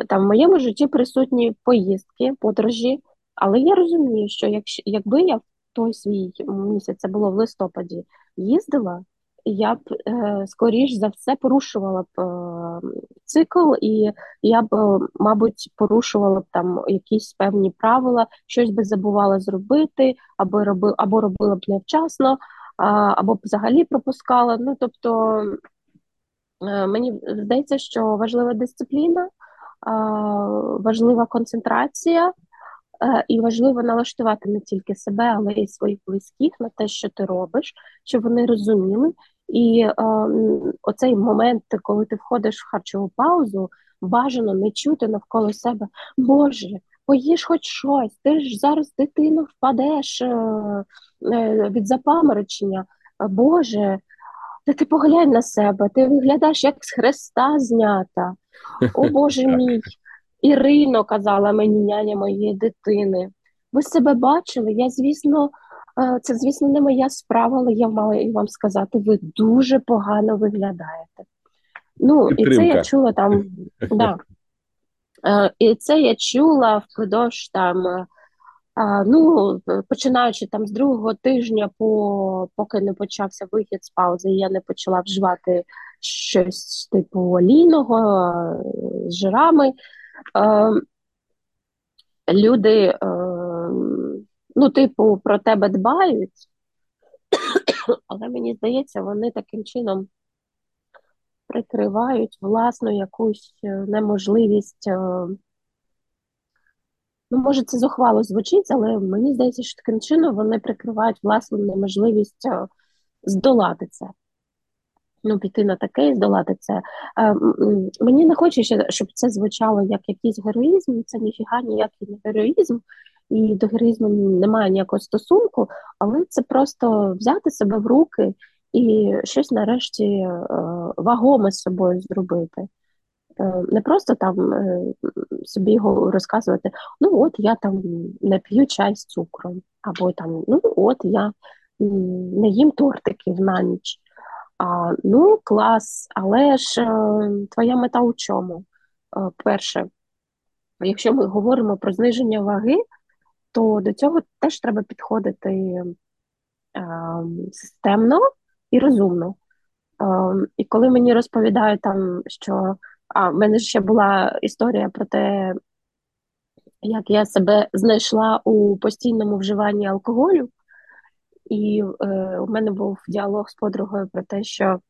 Там 0.08 0.22
в 0.22 0.26
моєму 0.26 0.58
житті 0.58 0.86
присутні 0.86 1.56
поїздки, 1.64 2.32
подорожі, 2.40 3.02
але 3.34 3.60
я 3.60 3.74
розумію, 3.74 4.28
що 4.28 4.46
якщо 4.46 4.82
якби 4.86 5.22
я 5.22 5.40
той 5.74 5.94
свій 5.94 6.32
місяць, 6.48 6.98
це 6.98 7.08
було 7.08 7.30
в 7.30 7.34
листопаді, 7.34 8.04
їздила, 8.36 9.04
я 9.44 9.74
б 9.74 9.78
е, 10.08 10.46
скоріш 10.46 10.92
за 10.92 11.08
все 11.08 11.36
порушувала 11.36 12.02
б 12.02 12.20
е, 12.20 12.80
цикл, 13.24 13.74
і 13.80 14.12
я 14.42 14.62
б, 14.62 14.74
е, 14.74 15.06
мабуть, 15.14 15.72
порушувала 15.76 16.40
б 16.40 16.44
там 16.50 16.84
якісь 16.88 17.32
певні 17.32 17.70
правила, 17.70 18.26
щось 18.46 18.70
би 18.70 18.84
забувала 18.84 19.40
зробити, 19.40 20.14
або 20.36 20.64
роби, 20.64 20.94
або 20.98 21.20
робила 21.20 21.56
б 21.56 21.60
невчасно, 21.68 22.38
або 23.16 23.34
б 23.34 23.40
взагалі 23.44 23.84
пропускала. 23.84 24.56
Ну 24.60 24.76
тобто. 24.80 25.40
Е, 26.62 26.86
Мені 26.86 27.20
здається, 27.26 27.78
що 27.78 28.16
важлива 28.16 28.54
дисципліна, 28.54 29.28
важлива 30.80 31.26
концентрація, 31.26 32.28
е, 32.28 32.32
і 33.28 33.40
важливо 33.40 33.82
налаштувати 33.82 34.50
не 34.50 34.60
тільки 34.60 34.94
себе, 34.94 35.24
але 35.24 35.52
й 35.52 35.68
своїх 35.68 35.98
близьких 36.06 36.52
на 36.60 36.68
те, 36.76 36.88
що 36.88 37.08
ти 37.08 37.24
робиш, 37.24 37.74
щоб 38.04 38.22
вони 38.22 38.46
розуміли. 38.46 39.12
І 39.48 39.80
е, 39.80 39.94
оцей 40.82 41.16
момент, 41.16 41.62
коли 41.82 42.04
ти 42.04 42.16
входиш 42.16 42.62
в 42.62 42.70
харчову 42.70 43.10
паузу, 43.16 43.70
бажано 44.00 44.54
не 44.54 44.70
чути 44.70 45.08
навколо 45.08 45.52
себе, 45.52 45.86
Боже, 46.16 46.68
поїж 47.06 47.44
хоч 47.44 47.60
щось, 47.62 48.18
ти 48.24 48.40
ж 48.40 48.58
зараз 48.58 48.92
дитину 48.98 49.42
впадеш 49.42 50.22
е, 50.22 50.26
е, 50.26 51.70
від 51.70 51.86
запаморочення. 51.86 52.84
Боже, 53.28 53.98
та 54.66 54.72
ти 54.72 54.84
поглянь 54.84 55.30
на 55.30 55.42
себе, 55.42 55.88
ти 55.94 56.08
виглядаєш 56.08 56.64
як 56.64 56.74
з 56.80 56.94
хреста 56.94 57.58
знята. 57.58 58.34
О 58.94 59.08
Боже 59.08 59.46
мій. 59.46 59.80
Ірино 60.44 61.04
казала 61.04 61.52
мені 61.52 61.80
няня 61.80 62.16
моєї 62.16 62.54
дитини. 62.54 63.30
Ви 63.72 63.82
себе 63.82 64.14
бачили? 64.14 64.72
Я, 64.72 64.90
звісно, 64.90 65.50
е, 66.02 66.18
це, 66.22 66.34
звісно, 66.34 66.68
не 66.68 66.80
моя 66.80 67.08
справа, 67.08 67.58
але 67.58 67.72
я 67.72 67.88
мала 67.88 68.24
вам 68.32 68.48
сказати, 68.48 68.98
ви 68.98 69.18
дуже 69.22 69.78
погано 69.78 70.36
виглядаєте. 70.36 71.22
Ну, 71.96 72.30
і 72.30 72.56
це 72.56 72.66
я 72.66 72.82
чула 72.82 73.12
там, 73.12 73.44
да. 73.90 74.16
Е, 75.26 75.50
І 75.58 75.74
це 75.74 76.00
я 76.00 76.14
чула 76.14 76.82
впродовж 76.88 77.48
там, 77.48 77.86
е, 77.86 78.06
ну, 79.06 79.60
починаючи 79.88 80.46
там 80.46 80.66
з 80.66 80.70
другого 80.70 81.14
тижня, 81.14 81.70
по, 81.78 82.48
поки 82.56 82.80
не 82.80 82.92
почався 82.92 83.46
вихід 83.52 83.84
з 83.84 83.90
паузи, 83.90 84.30
я 84.30 84.50
не 84.50 84.60
почала 84.60 85.00
вживати 85.00 85.64
щось 86.00 86.88
типу 86.92 87.20
олійного 87.20 88.22
з 89.06 89.14
жирами. 89.16 89.72
Е, 90.36 90.70
Люди, 92.28 92.68
е, 92.86 92.98
ну, 94.56 94.70
типу, 94.70 95.20
про 95.24 95.38
тебе 95.38 95.68
дбають, 95.68 96.48
але 98.06 98.28
мені 98.28 98.54
здається, 98.54 99.02
вони 99.02 99.30
таким 99.30 99.64
чином 99.64 100.08
прикривають 101.46 102.38
власну 102.40 102.96
якусь 102.96 103.54
неможливість. 103.62 104.88
Ну, 107.30 107.38
може, 107.38 107.62
це 107.62 107.78
зухвало 107.78 108.22
звучить, 108.22 108.70
але 108.70 108.98
мені 108.98 109.34
здається, 109.34 109.62
що 109.62 109.76
таким 109.76 110.00
чином 110.00 110.34
вони 110.34 110.58
прикривають 110.58 111.22
власну 111.22 111.58
неможливість 111.58 112.48
здолати 113.22 113.86
це. 113.90 114.06
Ну, 115.24 115.38
піти 115.38 115.64
на 115.64 115.76
таке 115.76 116.08
і 116.08 116.14
здолати 116.14 116.56
це. 116.60 116.80
Мені 118.00 118.26
не 118.26 118.34
хочеться, 118.34 118.86
щоб 118.88 119.08
це 119.14 119.30
звучало 119.30 119.82
як 119.82 120.00
якийсь 120.08 120.44
героїзм, 120.44 121.02
це 121.06 121.18
ніфіга 121.18 121.62
ніякий 121.62 122.08
не 122.08 122.16
героїзм, 122.24 122.78
і 123.30 123.54
до 123.54 123.66
героїзму 123.66 124.08
немає 124.30 124.70
ніякого 124.70 125.00
стосунку, 125.00 125.68
але 125.98 126.24
це 126.28 126.42
просто 126.42 127.14
взяти 127.18 127.50
себе 127.50 127.78
в 127.78 127.86
руки 127.86 128.34
і 128.72 129.14
щось 129.24 129.50
нарешті 129.50 130.04
е, 130.04 130.46
вагоме 130.96 131.50
з 131.50 131.60
собою 131.60 132.00
зробити. 132.00 132.68
Е, 133.40 133.62
не 133.68 133.80
просто 133.80 134.14
там 134.14 134.52
е, 134.52 134.80
собі 135.44 135.72
його 135.72 136.10
розказувати, 136.10 136.70
ну 137.00 137.20
от 137.22 137.32
я 137.38 137.54
там 137.54 137.82
не 138.20 138.38
п'ю 138.38 138.66
чай 138.66 138.96
з 138.96 139.04
цукром, 139.04 139.62
або 139.82 140.12
там 140.12 140.44
ну 140.48 140.60
от 140.62 140.96
я 141.04 141.32
не 141.80 142.48
їм 142.48 142.70
тортиків 142.70 143.40
на 143.40 143.62
ніч. 143.62 144.00
А, 144.58 144.92
Ну, 145.04 145.40
клас, 145.44 146.08
але 146.14 146.56
ж 146.56 146.86
твоя 147.50 147.76
мета 147.76 148.00
у 148.00 148.12
чому? 148.12 148.64
Перше, 149.44 149.86
якщо 150.80 151.12
ми 151.12 151.26
говоримо 151.26 151.76
про 151.76 151.92
зниження 151.92 152.40
ваги, 152.40 152.76
то 153.52 153.80
до 153.80 153.92
цього 153.92 154.20
теж 154.40 154.60
треба 154.60 154.82
підходити 154.82 155.82
системно 157.52 158.20
і 158.70 158.78
розумно. 158.78 159.34
І 160.56 160.64
коли 160.64 160.90
мені 160.90 161.14
розповідають 161.14 161.80
там, 161.80 162.22
що 162.26 162.76
а 163.08 163.30
в 163.30 163.34
мене 163.34 163.58
ще 163.58 163.80
була 163.80 164.38
історія 164.42 164.88
про 164.88 165.04
те, 165.04 165.54
як 166.82 167.10
я 167.10 167.26
себе 167.26 167.68
знайшла 167.72 168.40
у 168.44 168.76
постійному 168.76 169.38
вживанні 169.38 169.86
алкоголю, 169.86 170.48
і 171.46 171.82
е, 172.00 172.38
у 172.40 172.46
мене 172.46 172.70
був 172.70 172.98
діалог 173.08 173.48
з 173.50 173.54
подругою 173.54 174.08
про 174.12 174.22
те, 174.22 174.42
що 174.42 174.80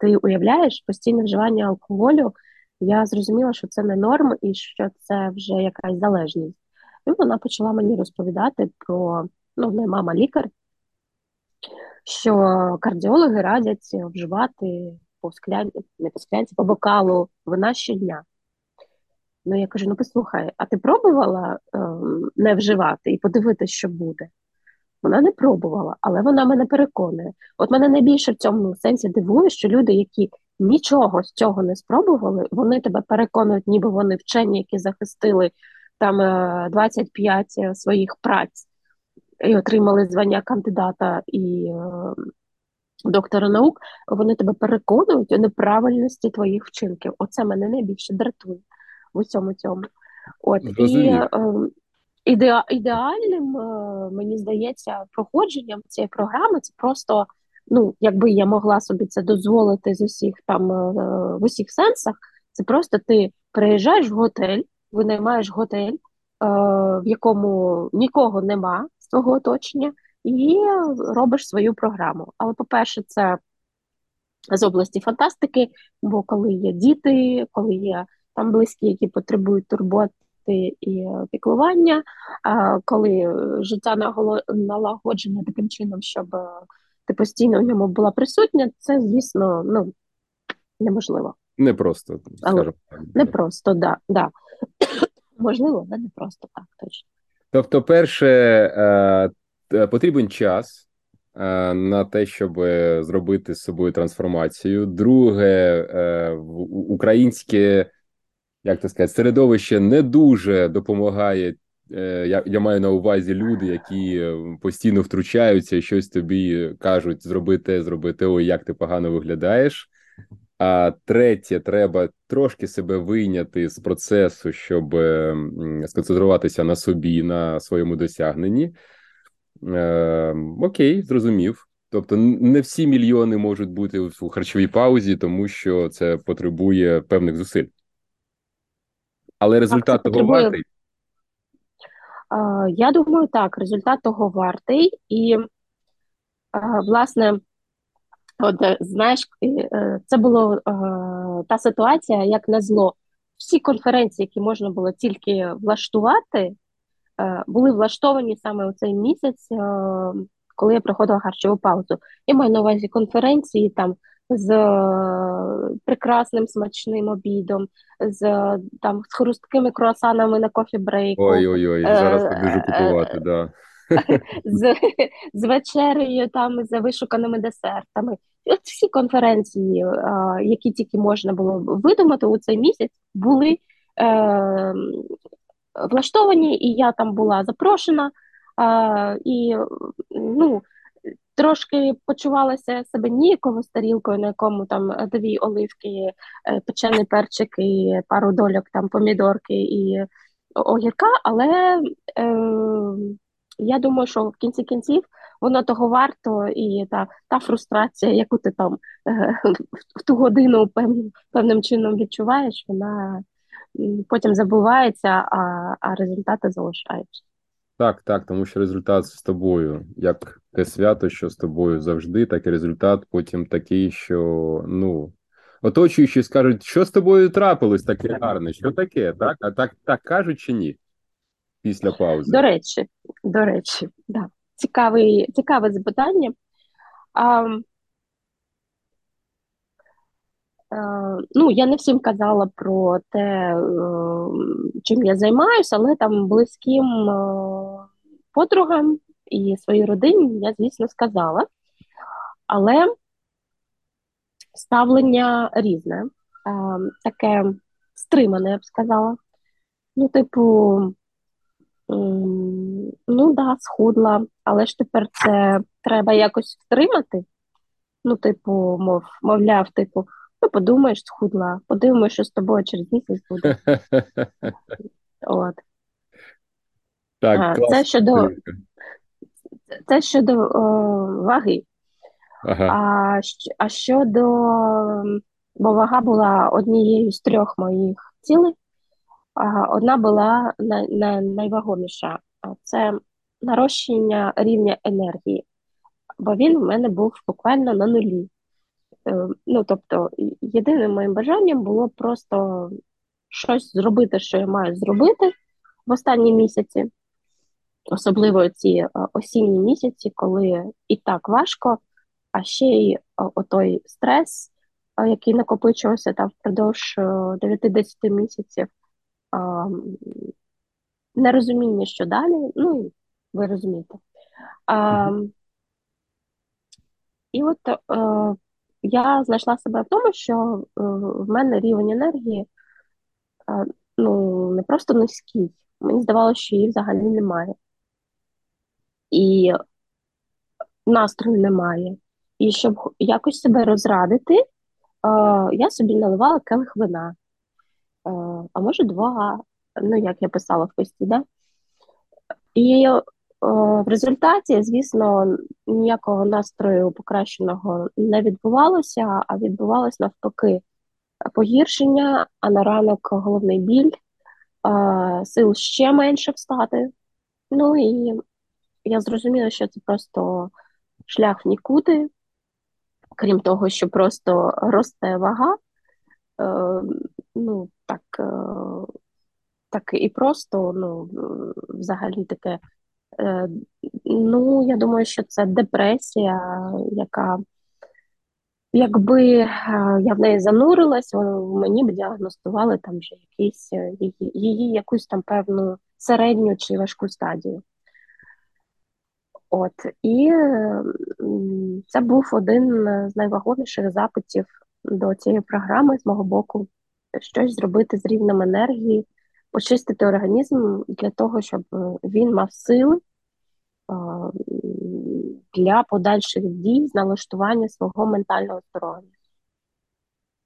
ти 0.00 0.16
уявляєш 0.16 0.84
постійне 0.86 1.24
вживання 1.24 1.66
алкоголю. 1.66 2.32
Я 2.80 3.06
зрозуміла, 3.06 3.52
що 3.52 3.68
це 3.68 3.82
не 3.82 3.96
норм 3.96 4.34
і 4.42 4.54
що 4.54 4.88
це 4.98 5.30
вже 5.30 5.52
якась 5.52 5.98
залежність. 5.98 6.58
І 7.06 7.10
вона 7.18 7.38
почала 7.38 7.72
мені 7.72 7.96
розповідати 7.96 8.70
про 8.78 9.28
ну, 9.56 9.70
не 9.70 9.86
мама 9.86 10.14
лікар, 10.14 10.48
що 12.04 12.34
кардіологи 12.80 13.40
радять 13.40 13.90
вживати 13.92 14.92
по 15.20 15.32
склянці, 15.32 15.78
не 15.98 16.10
по 16.10 16.18
склянці, 16.18 16.54
по 16.54 16.64
бокалу 16.64 17.28
вина 17.46 17.74
щодня. 17.74 18.24
Ну, 19.44 19.60
я 19.60 19.66
кажу: 19.66 19.88
ну 19.88 19.96
послухай, 19.96 20.52
а 20.56 20.66
ти 20.66 20.76
пробувала 20.76 21.58
е, 21.74 21.78
не 22.36 22.54
вживати 22.54 23.10
і 23.12 23.18
подивитися, 23.18 23.74
що 23.74 23.88
буде? 23.88 24.28
Вона 25.04 25.20
не 25.20 25.32
пробувала, 25.32 25.96
але 26.00 26.22
вона 26.22 26.44
мене 26.44 26.66
переконує. 26.66 27.32
От 27.58 27.70
мене 27.70 27.88
найбільше 27.88 28.32
в 28.32 28.36
цьому 28.36 28.76
сенсі 28.76 29.08
дивує, 29.08 29.50
що 29.50 29.68
люди, 29.68 29.92
які 29.92 30.30
нічого 30.58 31.22
з 31.22 31.32
цього 31.32 31.62
не 31.62 31.76
спробували, 31.76 32.46
вони 32.50 32.80
тебе 32.80 33.02
переконують, 33.08 33.66
ніби 33.66 33.88
вони 33.88 34.16
вчені, 34.16 34.58
які 34.58 34.78
захистили 34.78 35.50
там 35.98 36.16
25 36.70 37.46
е, 37.58 37.62
е, 37.62 37.74
своїх 37.74 38.16
праць 38.20 38.66
і 39.44 39.56
отримали 39.56 40.06
звання 40.06 40.42
кандидата 40.42 41.22
і 41.26 41.66
е, 41.66 42.14
доктора 43.04 43.48
наук, 43.48 43.78
вони 44.08 44.34
тебе 44.34 44.52
переконують 44.52 45.32
у 45.32 45.38
неправильності 45.38 46.30
твоїх 46.30 46.66
вчинків. 46.66 47.14
Оце 47.18 47.44
мене 47.44 47.68
найбільше 47.68 48.14
дратує 48.14 48.58
в 49.14 49.18
усьому 49.18 49.54
цьому. 49.54 49.82
От 50.40 50.62
і 50.78 51.06
е, 51.06 51.28
ідеа, 52.24 52.64
ідеальним, 52.70 53.56
е, 53.56 54.10
мені 54.12 54.38
здається, 54.38 55.04
проходженням 55.12 55.82
цієї 55.88 56.08
програми 56.08 56.60
це 56.60 56.72
просто. 56.76 57.26
Ну, 57.66 57.94
якби 58.00 58.30
я 58.30 58.46
могла 58.46 58.80
собі 58.80 59.06
це 59.06 59.22
дозволити 59.22 59.94
з 59.94 60.00
усіх 60.00 60.34
там 60.46 60.72
е, 60.72 60.92
в 61.38 61.42
усіх 61.42 61.70
сенсах, 61.70 62.14
це 62.52 62.64
просто 62.64 62.98
ти 63.06 63.30
приїжджаєш 63.52 64.10
в 64.10 64.14
готель, 64.14 64.62
винаймаєш 64.92 65.50
готель, 65.50 65.92
е, 65.92 65.96
в 67.00 67.02
якому 67.04 67.90
нікого 67.92 68.42
нема 68.42 68.88
з 68.98 69.08
твого 69.08 69.32
оточення, 69.32 69.92
і 70.24 70.58
робиш 70.98 71.48
свою 71.48 71.74
програму. 71.74 72.32
Але, 72.38 72.52
по-перше, 72.52 73.02
це 73.06 73.38
з 74.52 74.62
області 74.62 75.00
фантастики, 75.00 75.68
бо 76.02 76.22
коли 76.22 76.52
є 76.52 76.72
діти, 76.72 77.46
коли 77.50 77.74
є 77.74 78.06
там 78.34 78.52
близькі, 78.52 78.86
які 78.86 79.06
потребують 79.06 79.68
турботи 80.44 80.76
і 80.80 81.06
піклування, 81.32 82.02
коли 82.84 83.34
життя 83.60 83.96
налагоджене 84.48 85.44
таким 85.46 85.68
чином, 85.68 86.02
щоб 86.02 86.34
е, 86.34 86.48
ти 87.06 87.14
постійно 87.14 87.60
в 87.60 87.62
ньому 87.62 87.88
була 87.88 88.10
присутня, 88.10 88.70
це, 88.78 89.00
звісно, 89.00 89.62
ну, 89.64 89.92
неможливо. 90.80 91.34
Не 91.58 91.74
просто. 91.74 92.20
Але 92.42 92.72
не 93.14 93.26
просто, 93.26 93.74
да, 93.74 93.96
да. 94.08 94.30
Можливо, 95.38 95.86
але 95.88 95.98
не 95.98 96.08
просто 96.14 96.48
так 96.54 96.64
точно. 96.80 97.08
Тобто, 97.50 97.82
перше, 97.82 98.26
е, 99.72 99.86
потрібен 99.86 100.28
час 100.28 100.88
е, 101.34 101.74
на 101.74 102.04
те, 102.04 102.26
щоб 102.26 102.60
зробити 103.00 103.54
з 103.54 103.58
собою 103.58 103.92
трансформацію. 103.92 104.86
Друге, 104.86 105.82
українське 106.70 107.90
як 108.64 108.80
так 108.80 108.90
сказати, 108.90 109.12
середовище 109.14 109.80
не 109.80 110.02
дуже 110.02 110.68
допомагає. 110.68 111.54
Я 112.26 112.42
я 112.46 112.60
маю 112.60 112.80
на 112.80 112.90
увазі 112.90 113.34
люди, 113.34 113.66
які 113.66 114.26
постійно 114.60 115.00
втручаються 115.00 115.76
і 115.76 115.82
щось 115.82 116.08
тобі 116.08 116.74
кажуть: 116.80 117.22
зроби 117.22 117.58
те, 117.58 117.82
зроби 117.82 118.12
те, 118.12 118.26
ой, 118.26 118.46
як 118.46 118.64
ти 118.64 118.74
погано 118.74 119.10
виглядаєш. 119.12 119.90
А 120.58 120.92
третє, 121.04 121.60
треба 121.60 122.08
трошки 122.26 122.66
себе 122.66 122.96
вийняти 122.96 123.68
з 123.68 123.78
процесу, 123.78 124.52
щоб 124.52 124.96
сконцентруватися 125.86 126.64
на 126.64 126.76
собі, 126.76 127.22
на 127.22 127.60
своєму 127.60 127.96
досягненні. 127.96 128.74
Е, 129.68 130.34
Окей, 130.60 131.02
зрозумів. 131.02 131.66
Тобто, 131.90 132.16
не 132.16 132.60
всі 132.60 132.86
мільйони 132.86 133.36
можуть 133.36 133.70
бути 133.70 133.98
у 133.98 134.28
харчовій 134.28 134.66
паузі, 134.66 135.16
тому 135.16 135.48
що 135.48 135.88
це 135.88 136.16
потребує 136.16 137.00
певних 137.00 137.36
зусиль. 137.36 137.66
Але 139.38 139.60
результат 139.60 140.02
того 140.02 140.12
потребує... 140.12 140.42
вартий. 140.42 140.62
Я 142.68 142.92
думаю, 142.92 143.28
так, 143.32 143.58
результат 143.58 144.00
того 144.02 144.28
вартий, 144.28 144.90
і, 145.08 145.36
власне, 146.86 147.38
от 148.38 148.56
знаєш, 148.80 149.20
е, 149.42 150.00
це 150.06 150.16
була 150.16 150.60
та 151.48 151.58
ситуація, 151.58 152.24
як 152.24 152.48
на 152.48 152.60
зло. 152.60 152.94
Всі 153.36 153.60
конференції, 153.60 154.24
які 154.24 154.40
можна 154.40 154.70
було 154.70 154.92
тільки 154.92 155.52
влаштувати, 155.62 156.54
Е, 157.20 157.44
були 157.46 157.72
влаштовані 157.72 158.36
саме 158.36 158.66
у 158.66 158.72
цей 158.72 158.94
місяць, 158.94 159.48
е, 159.52 159.56
коли 160.56 160.74
я 160.74 160.80
проходила 160.80 161.20
харчову 161.20 161.56
паузу. 161.56 161.98
Я 162.26 162.34
маю 162.34 162.50
на 162.50 162.60
увазі 162.60 162.88
конференції 162.88 163.70
там 163.70 163.96
з 164.30 164.50
е, 164.50 165.70
прекрасним 165.84 166.46
смачним 166.46 167.08
обідом, 167.08 167.66
з 168.00 168.20
там 168.82 169.02
з 169.08 169.14
хрусткими 169.14 169.70
круасанами 169.70 170.38
на 170.38 170.48
кофі 170.48 170.78
брейку. 170.78 171.22
Ой, 171.22 171.46
ой, 171.46 171.68
ой, 171.68 171.82
зараз 171.82 172.22
побіжу 172.22 172.60
купувати, 172.66 173.20
да. 173.20 173.50
З 174.44 174.74
з 175.34 175.48
вечерею, 175.48 176.28
там 176.28 176.64
з 176.64 176.80
вишуканими 176.80 177.38
десертами. 177.38 178.16
От 178.46 178.60
всі 178.62 178.88
конференції, 178.88 179.84
які 180.42 180.70
тільки 180.70 180.98
можна 180.98 181.32
було 181.32 181.62
видумати 181.66 182.26
у 182.26 182.38
цей 182.38 182.58
місяць, 182.58 182.90
були 183.14 183.58
влаштовані, 185.90 186.58
і 186.58 186.74
я 186.74 186.92
там 186.92 187.14
була 187.14 187.44
запрошена. 187.44 188.10
І 189.24 189.56
ну, 190.10 190.62
трошки 191.34 191.92
почувалася 192.06 192.84
себе 192.84 193.10
ніяково 193.10 193.62
з 193.62 193.68
тарілкою, 193.68 194.18
на 194.18 194.26
якому 194.26 194.66
там 194.66 195.08
дві 195.12 195.38
оливки, 195.38 195.88
е, 195.88 196.60
печений 196.66 197.04
перчик 197.04 197.48
і 197.58 198.00
пару 198.08 198.32
дольок 198.32 198.64
там 198.72 198.88
помідорки 198.88 199.54
і 199.54 200.06
огірка. 200.54 201.06
Але 201.24 201.80
е, 202.18 202.36
я 203.58 203.78
думаю, 203.78 204.06
що 204.06 204.24
в 204.24 204.36
кінці 204.36 204.64
кінців 204.64 205.02
воно 205.40 205.62
того 205.62 205.88
варто, 205.88 206.48
і 206.48 206.86
та 206.90 207.06
та 207.28 207.38
фрустрація, 207.38 208.12
яку 208.12 208.38
ти 208.38 208.50
там 208.50 208.78
е, 209.08 209.40
в 209.96 210.02
ту 210.06 210.16
годину 210.16 210.68
певним, 210.68 211.12
певним 211.32 211.62
чином 211.62 211.96
відчуваєш, 211.96 212.64
вона 212.68 213.22
потім 214.08 214.34
забувається, 214.34 215.08
а, 215.08 215.38
а 215.80 215.94
результати 215.94 216.50
залишаються. 216.50 217.22
Так, 217.78 218.02
так, 218.02 218.26
тому 218.26 218.46
що 218.46 218.60
результат 218.60 219.06
з 219.06 219.22
тобою, 219.22 219.86
як 219.96 220.40
те 220.52 220.64
свято, 220.64 221.08
що 221.08 221.30
з 221.30 221.36
тобою 221.36 221.80
завжди, 221.80 222.26
так 222.26 222.46
і 222.46 222.50
результат 222.50 223.04
потім 223.10 223.46
такий, 223.46 223.90
що 223.90 224.64
ну 224.68 225.12
оточуючі 225.62 226.22
скажуть, 226.22 226.62
що 226.62 226.84
з 226.84 226.90
тобою 226.90 227.28
трапилось 227.28 227.82
таке 227.82 228.18
гарне, 228.20 228.52
що 228.52 228.72
таке, 228.72 229.12
так? 229.12 229.36
А 229.40 229.50
так 229.50 229.76
так 229.84 230.02
кажуть 230.02 230.40
чи 230.40 230.52
ні? 230.52 230.76
Після 231.62 231.92
паузи. 231.92 232.32
До 232.32 232.42
речі, 232.42 232.86
до 233.24 233.44
речі, 233.44 233.88
да. 234.08 234.26
Цікавий, 234.54 235.26
цікаве 235.32 235.72
запитання. 235.72 236.32
А, 237.12 237.22
а, 240.63 240.63
ну, 241.34 241.50
я 241.50 241.66
не 241.66 241.76
всім 241.76 241.98
казала 241.98 242.50
про 242.54 242.98
те, 243.10 243.18
е, 243.18 243.60
чим 244.84 245.04
я 245.04 245.16
займаюся, 245.16 245.76
але 245.76 245.96
там 245.96 246.28
близьким 246.28 247.10
е, 247.10 247.88
подругам 248.32 248.98
і 249.26 249.56
своїй 249.56 249.84
родині 249.84 250.40
я, 250.40 250.54
звісно, 250.58 250.88
сказала. 250.88 251.46
Але 252.46 252.94
ставлення 254.54 255.50
різне, 255.54 256.04
таке 257.04 257.44
стримане, 257.94 258.50
я 258.50 258.58
б 258.58 258.64
сказала. 258.64 259.16
Ну, 259.96 260.08
типу, 260.08 260.94
ну 261.88 263.34
да, 263.34 263.56
схудла, 263.58 264.26
але 264.44 264.66
ж 264.66 264.78
тепер 264.78 265.08
це 265.12 265.60
треба 265.82 266.12
якось 266.12 266.58
втримати. 266.60 267.24
Ну, 268.04 268.16
типу, 268.16 268.78
мов, 268.80 269.02
мовляв, 269.22 269.70
типу, 269.70 270.06
ну 270.44 270.50
подумаєш, 270.50 271.02
схудла, 271.04 271.60
подивимося, 271.66 272.14
що 272.14 272.24
з 272.24 272.30
тобою 272.30 272.64
через 272.64 272.92
місяць 272.92 273.22
буде. 273.30 273.56
От. 275.26 275.54
Так, 277.20 277.58
а, 277.58 277.66
Це 277.68 277.84
щодо 277.84 278.30
це 279.86 280.00
щодо 280.00 280.32
о, 280.32 280.60
ваги. 281.22 281.62
Ага. 282.44 282.66
А 282.66 283.20
а 283.58 283.68
щодо, 283.68 284.20
бо 285.56 285.72
вага 285.72 286.00
була 286.00 286.48
однією 286.48 287.12
з 287.12 287.20
трьох 287.20 287.54
моїх 287.58 288.14
цілей, 288.20 288.54
а 289.34 289.74
одна 289.76 289.96
була 289.96 290.54
най, 290.58 290.96
най, 290.96 291.20
найвагоміша 291.22 292.18
це 292.62 292.98
нарощення 293.42 294.32
рівня 294.36 294.78
енергії, 294.84 295.46
бо 296.18 296.34
він 296.34 296.58
в 296.58 296.62
мене 296.62 296.88
був 296.88 297.12
буквально 297.26 297.74
на 297.74 297.86
нулі. 297.86 298.28
Е, 299.08 299.28
ну, 299.46 299.64
тобто, 299.64 300.10
єдиним 300.40 300.90
моїм 300.90 301.14
бажанням 301.14 301.62
було 301.62 301.88
просто 301.88 302.70
щось 303.28 303.72
зробити, 303.72 304.20
що 304.20 304.38
я 304.38 304.46
маю 304.46 304.76
зробити 304.76 305.32
в 305.86 305.92
останні 305.92 306.32
місяці, 306.32 306.84
особливо 307.84 308.48
ці 308.48 308.68
е, 308.68 308.90
осінні 309.12 309.58
місяці, 309.58 310.12
коли 310.14 310.64
і 310.88 310.96
так 310.96 311.28
важко 311.28 311.78
а 312.34 312.42
ще 312.42 312.66
й 312.66 312.98
отой 313.16 313.82
стрес, 313.86 314.52
який 315.06 315.34
накопичувався 315.34 316.12
там 316.12 316.28
впродовж 316.28 316.94
9-10 316.98 318.10
місяців, 318.10 318.66
нерозуміння, 321.14 321.86
що 321.86 322.06
далі, 322.06 322.52
ну 322.56 322.92
ви 323.32 323.46
розумієте. 323.46 323.94
А, 324.66 325.10
І 327.32 327.42
от 327.42 327.68
е, 327.68 327.76
я 328.84 329.24
знайшла 329.24 329.58
себе 329.58 329.82
в 329.82 329.84
тому, 329.90 330.12
що 330.12 330.64
е, 330.78 330.82
в 331.24 331.28
мене 331.28 331.60
рівень 331.60 331.90
енергії 331.90 332.46
е, 333.50 333.66
ну, 333.98 334.50
не 334.50 334.62
просто 334.62 334.94
низький, 334.94 335.50
мені 335.80 336.02
здавалося, 336.02 336.40
що 336.40 336.56
її 336.56 336.68
взагалі 336.68 337.02
немає. 337.02 337.54
І 339.10 339.52
настрою 340.86 341.40
немає. 341.40 341.96
І 342.38 342.52
щоб 342.52 342.94
якось 342.98 343.40
себе 343.40 343.64
розрадити, 343.64 344.34
е, 344.34 344.44
я 345.52 345.70
собі 345.70 345.94
наливала 345.94 346.40
келих 346.40 346.76
вина, 346.76 347.14
а 348.52 348.60
може 348.60 348.84
два, 348.84 349.40
ну 349.82 349.96
як 349.96 350.16
я 350.20 350.28
писала 350.28 350.64
в 350.64 350.74
пості, 350.76 351.06
да? 351.06 351.22
І 352.54 352.88
в 353.82 353.88
результаті, 353.88 354.62
звісно, 354.62 355.36
ніякого 355.66 356.24
настрою 356.24 356.90
покращеного 356.90 357.88
не 357.96 358.22
відбувалося, 358.22 359.22
а 359.28 359.36
відбувалось 359.36 360.00
навпаки 360.00 360.60
погіршення, 361.34 362.26
а 362.40 362.50
на 362.50 362.62
ранок 362.62 363.08
головний 363.12 363.58
біль, 363.58 363.90
е, 364.66 365.24
сил 365.24 365.54
ще 365.54 365.92
менше 365.92 366.32
встати. 366.32 366.90
Ну 367.50 367.76
і 367.76 368.20
я 368.84 369.00
зрозуміла, 369.00 369.50
що 369.50 369.66
це 369.66 369.80
просто 369.86 370.50
шлях 371.06 371.46
в 371.46 371.48
нікуди 371.48 372.08
крім 373.16 373.40
того, 373.40 373.68
що 373.68 373.88
просто 373.88 374.54
росте 374.56 375.16
вага, 375.16 375.56
е, 376.40 376.82
ну 377.34 377.68
так 377.86 378.02
е, 378.18 378.24
так 379.70 379.90
і 379.92 380.08
просто, 380.08 380.72
ну, 380.72 381.10
взагалі 381.68 382.24
таке. 382.24 382.58
Е, 383.20 383.48
ну, 384.04 384.68
я 384.68 384.76
думаю, 384.76 385.06
що 385.06 385.22
це 385.22 385.46
депресія, 385.46 386.40
яка, 386.92 387.38
якби 388.72 389.22
е, 389.32 389.48
я 390.00 390.14
в 390.14 390.20
неї 390.20 390.40
занурилась, 390.40 391.14
мені 391.54 391.84
б 391.84 391.90
діагностували 391.90 392.78
там 392.78 392.98
вже 392.98 393.16
якийсь 393.30 393.72
її, 393.72 394.14
її 394.20 394.72
якусь 394.72 395.06
там 395.06 395.22
певну 395.22 395.76
середню 395.96 396.56
чи 396.56 396.78
важку 396.78 397.08
стадію. 397.08 397.62
От 399.50 399.72
і 400.02 400.32
це 401.86 402.00
був 402.00 402.30
один 402.32 402.70
з 403.10 403.16
найвагоміших 403.16 403.90
запитів 403.90 404.46
до 404.84 405.14
цієї 405.14 405.40
програми 405.40 405.98
з 405.98 406.06
мого 406.06 406.24
боку, 406.24 406.68
щось 407.20 407.54
зробити 407.54 407.96
з 407.96 408.06
рівнем 408.06 408.42
енергії, 408.42 409.06
очистити 409.54 410.06
організм 410.06 410.82
для 410.88 411.10
того, 411.10 411.42
щоб 411.42 411.62
він 412.04 412.34
мав 412.34 412.52
сили 412.52 412.98
для 415.54 415.82
подальших 415.88 416.44
дій 416.44 416.86
з 416.86 416.94
налаштування 416.94 417.68
свого 417.68 418.06
ментального 418.06 418.60
здоров'я. 418.70 419.08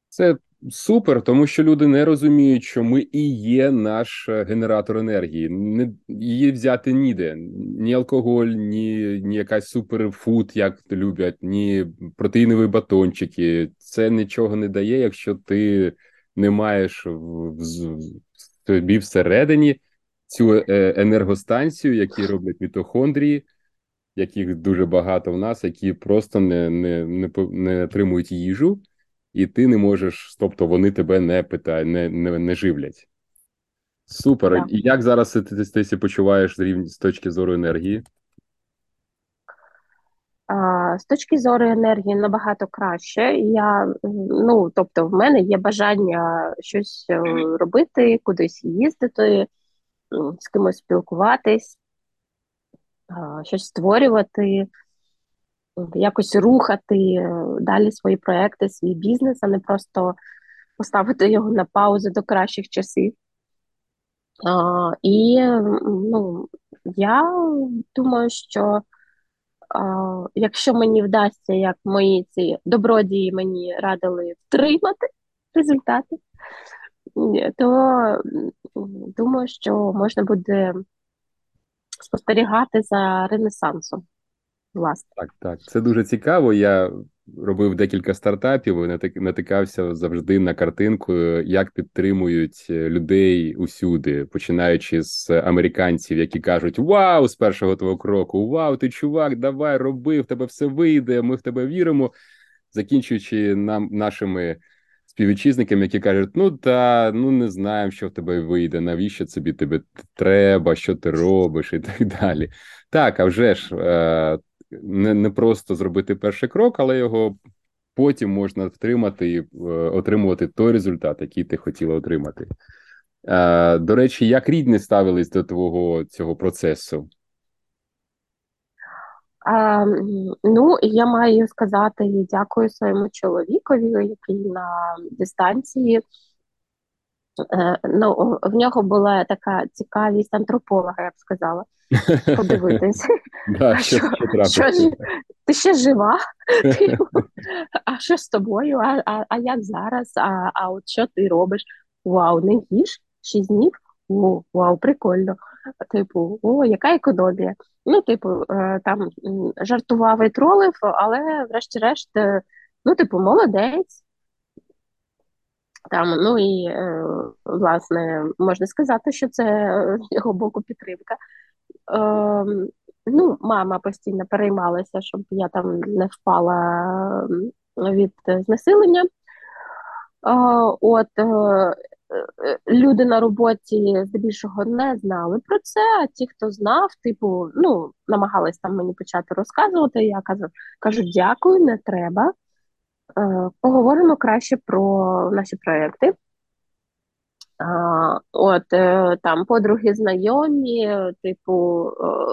Це 0.08 0.36
Супер, 0.70 1.22
тому 1.22 1.46
що 1.46 1.64
люди 1.64 1.86
не 1.86 2.04
розуміють, 2.04 2.64
що 2.64 2.84
ми 2.84 3.06
і 3.12 3.36
є 3.36 3.70
наш 3.70 4.28
е, 4.28 4.44
генератор 4.44 4.98
енергії. 4.98 5.48
Не 5.48 5.92
її 6.08 6.52
взяти 6.52 6.92
ніде. 6.92 7.36
Ні 7.78 7.94
алкоголь, 7.94 8.46
ні 8.46 9.20
ні 9.24 9.36
якась 9.36 9.68
суперфуд, 9.68 10.52
як 10.54 10.92
люблять, 10.92 11.36
ні 11.42 11.86
протеїнові 12.16 12.66
батончики. 12.66 13.70
Це 13.78 14.10
нічого 14.10 14.56
не 14.56 14.68
дає, 14.68 14.98
якщо 14.98 15.34
ти 15.34 15.92
не 16.36 16.50
маєш 16.50 17.06
в, 17.06 17.10
в, 17.10 17.98
в 18.68 18.76
собі 18.76 18.98
всередині 18.98 19.80
цю 20.26 20.54
е, 20.54 20.94
енергостанцію, 20.96 21.94
які 21.94 22.26
роблять 22.26 22.56
мітохондрії, 22.60 23.44
яких 24.16 24.54
дуже 24.54 24.86
багато 24.86 25.32
в 25.32 25.38
нас, 25.38 25.64
які 25.64 25.92
просто 25.92 26.40
не, 26.40 26.70
не, 26.70 27.04
не, 27.06 27.30
не 27.50 27.84
отримують 27.84 28.32
їжу 28.32 28.80
і 29.32 29.46
ти 29.46 29.66
не 29.66 29.76
можеш, 29.76 30.36
тобто 30.40 30.66
вони 30.66 30.90
тебе 30.90 31.20
не 31.20 31.42
питають, 31.42 31.88
не 31.88 32.08
не, 32.08 32.38
не 32.38 32.54
живлять. 32.54 33.08
Супер. 34.06 34.52
Так. 34.52 34.66
І 34.68 34.80
як 34.80 35.02
зараз 35.02 35.32
ти, 35.32 35.42
ти, 35.42 35.64
ти, 35.64 35.84
ти 35.84 35.96
почуваєш 35.96 36.56
з 36.56 36.60
рівні 36.60 36.86
з 36.86 36.98
точки 36.98 37.30
зору 37.30 37.54
енергії? 37.54 38.02
З 40.98 41.04
точки 41.04 41.38
зору 41.38 41.66
енергії 41.66 42.14
набагато 42.14 42.66
краще. 42.66 43.34
Я, 43.34 43.94
ну, 44.28 44.70
Тобто, 44.74 45.06
в 45.06 45.12
мене 45.12 45.40
є 45.40 45.58
бажання 45.58 46.54
щось 46.58 47.06
е, 47.10 47.22
робити, 47.60 48.20
кудись 48.22 48.64
їздити, 48.64 49.46
з 50.38 50.48
кимось 50.48 50.78
спілкуватись, 50.78 51.78
щось 53.44 53.64
створювати 53.64 54.66
якось 55.94 56.36
рухати 56.36 56.96
е, 56.96 57.44
далі 57.60 57.92
свої 57.92 58.16
проекти, 58.16 58.68
свій 58.68 58.94
бізнес, 58.94 59.38
а 59.42 59.46
не 59.46 59.58
просто 59.58 60.14
поставити 60.76 61.30
його 61.30 61.50
на 61.50 61.64
паузу 61.64 62.10
до 62.10 62.22
кращих 62.22 62.68
часів. 62.68 63.14
А, 64.46 64.90
І 65.02 65.40
ну, 65.82 66.48
я 66.84 67.32
думаю, 67.96 68.30
що 68.30 68.82
якщо 70.34 70.74
мені 70.74 71.02
вдасться, 71.02 71.52
як 71.52 71.76
мої 71.84 72.26
ці 72.30 72.58
добродії 72.64 73.32
мені 73.32 73.76
радили 73.80 74.34
втримати 74.46 75.06
результати, 75.54 76.16
то 77.56 78.22
думаю, 79.16 79.48
що 79.48 79.92
можна 79.92 80.22
буде 80.22 80.74
спостерігати 82.00 82.82
за 82.82 83.26
ренесансом 83.26 84.06
власне. 84.74 85.08
Так, 85.16 85.34
так, 85.38 85.62
це 85.62 85.80
дуже 85.80 86.04
цікаво. 86.04 86.52
Я 86.52 86.90
робив 87.36 87.74
декілька 87.74 88.14
стартапів 88.14 88.84
і 88.84 89.20
натикався 89.20 89.94
завжди 89.94 90.38
на 90.38 90.54
картинку, 90.54 91.14
як 91.44 91.70
підтримують 91.70 92.66
людей 92.70 93.54
усюди, 93.54 94.24
починаючи 94.24 95.02
з 95.02 95.30
американців, 95.30 96.18
які 96.18 96.40
кажуть: 96.40 96.78
Вау, 96.78 97.28
з 97.28 97.36
першого 97.36 97.76
твого 97.76 97.96
кроку! 97.96 98.48
Вау, 98.48 98.76
ти 98.76 98.88
чувак, 98.88 99.36
давай 99.36 99.76
роби, 99.76 100.20
в 100.20 100.24
тебе 100.24 100.44
все 100.44 100.66
вийде, 100.66 101.22
ми 101.22 101.36
в 101.36 101.42
тебе 101.42 101.66
віримо. 101.66 102.12
Закінчуючи 102.72 103.54
нам 103.54 103.88
нашими 103.92 104.56
співвітчизниками, 105.06 105.82
які 105.82 106.00
кажуть: 106.00 106.30
ну 106.34 106.50
та 106.50 107.12
ну 107.14 107.30
не 107.30 107.50
знаємо, 107.50 107.90
що 107.90 108.08
в 108.08 108.10
тебе 108.10 108.40
вийде, 108.40 108.80
навіщо 108.80 109.26
тобі 109.26 109.52
тебе 109.52 109.80
треба, 110.14 110.74
що 110.74 110.94
ти 110.94 111.10
робиш, 111.10 111.72
і 111.72 111.80
так 111.80 112.06
далі. 112.20 112.50
Так, 112.90 113.20
а 113.20 113.24
вже 113.24 113.54
ж 113.54 113.76
е, 113.76 114.38
не 114.70 115.14
не 115.14 115.30
просто 115.30 115.74
зробити 115.74 116.14
перший 116.14 116.48
крок, 116.48 116.80
але 116.80 116.98
його 116.98 117.36
потім 117.94 118.30
можна 118.30 118.66
втримати 118.66 119.30
і 119.30 119.38
е, 119.38 119.46
отримувати 119.70 120.48
той 120.48 120.72
результат, 120.72 121.20
який 121.20 121.44
ти 121.44 121.56
хотіла 121.56 121.94
отримати. 121.94 122.46
Е, 123.24 123.78
До 123.78 123.94
речі, 123.94 124.28
як 124.28 124.48
рідні 124.48 124.78
ставились 124.78 125.30
до 125.30 125.44
твого 125.44 126.04
цього 126.04 126.36
процесу? 126.36 127.08
А, 129.46 129.84
Ну, 130.42 130.76
я 130.82 131.06
маю 131.06 131.48
сказати 131.48 132.04
дякую 132.30 132.70
своєму 132.70 133.08
чоловікові, 133.12 133.90
який 133.90 134.48
на 134.48 134.96
дистанції. 135.10 136.00
Е, 137.52 137.78
ну, 137.84 138.38
В 138.42 138.54
нього 138.54 138.82
була 138.82 139.24
така 139.24 139.66
цікавість 139.72 140.34
антрополога, 140.34 141.02
я 141.02 141.08
б 141.08 141.12
сказала. 141.16 141.64
Подивитись. 142.36 143.06
Да, 143.58 143.78
що, 143.78 143.96
що, 143.96 144.72
що, 144.72 144.90
Ти 145.44 145.52
ще 145.52 145.74
жива? 145.74 146.18
А 147.84 147.98
що 147.98 148.16
з 148.16 148.28
тобою? 148.28 148.78
А 148.78 149.02
а, 149.06 149.24
а 149.28 149.38
як 149.38 149.62
зараз? 149.62 150.12
А 150.16 150.50
а 150.54 150.70
от 150.70 150.88
що 150.88 151.06
ти 151.06 151.28
робиш? 151.28 151.64
Вау, 152.04 152.40
не 152.40 152.60
їж? 152.70 152.98
Шість 153.22 153.48
днів? 153.48 153.72
О, 154.08 154.42
вау, 154.54 154.76
прикольно. 154.76 155.36
Типу, 155.90 156.38
о, 156.42 156.64
яка 156.64 156.94
економія? 156.94 157.54
Ну, 157.86 158.02
типу, 158.02 158.44
е, 158.50 158.80
там 158.84 159.08
жартував 159.62 160.24
і 160.24 160.30
тролив, 160.30 160.72
але, 160.82 161.46
врешті-решт, 161.50 162.16
е, 162.16 162.42
ну, 162.84 162.94
типу, 162.94 163.20
молодець. 163.20 164.04
Там, 165.90 166.16
ну 166.20 166.38
і 166.38 166.64
е, 166.66 167.04
власне 167.44 168.24
можна 168.38 168.66
сказати, 168.66 169.12
що 169.12 169.28
це 169.28 169.44
його 170.10 170.32
боку 170.32 170.62
підтримка. 170.62 171.16
Е, 171.94 172.68
Ну, 173.10 173.36
мама 173.40 173.78
постійно 173.78 174.24
переймалася, 174.26 175.00
щоб 175.00 175.20
я 175.30 175.48
там 175.48 175.80
не 175.80 176.06
впала 176.06 177.28
від 177.76 178.12
знесилення. 178.26 179.02
Е, 179.02 179.08
от 180.80 181.06
е, 181.18 181.24
е, 181.24 182.58
люди 182.68 183.04
на 183.04 183.20
роботі 183.20 184.02
здебільшого 184.04 184.64
не 184.64 184.96
знали 184.96 185.38
про 185.46 185.58
це. 185.62 185.80
А 186.02 186.06
ті, 186.06 186.26
хто 186.28 186.50
знав, 186.50 186.88
типу, 187.02 187.50
ну 187.54 187.92
намагались 188.08 188.58
там 188.58 188.76
мені 188.76 188.94
почати 188.94 189.34
розказувати. 189.34 190.04
Я 190.04 190.20
кажу, 190.24 190.44
кажу, 190.80 191.02
дякую, 191.14 191.64
не 191.64 191.78
треба. 191.84 192.32
Поговоримо 193.60 194.16
краще 194.16 194.56
про 194.56 195.30
наші 195.32 195.56
проекти. 195.56 196.14
От 198.32 198.68
там 199.22 199.44
подруги 199.48 199.94
знайомі, 199.94 200.96
типу, 201.22 201.52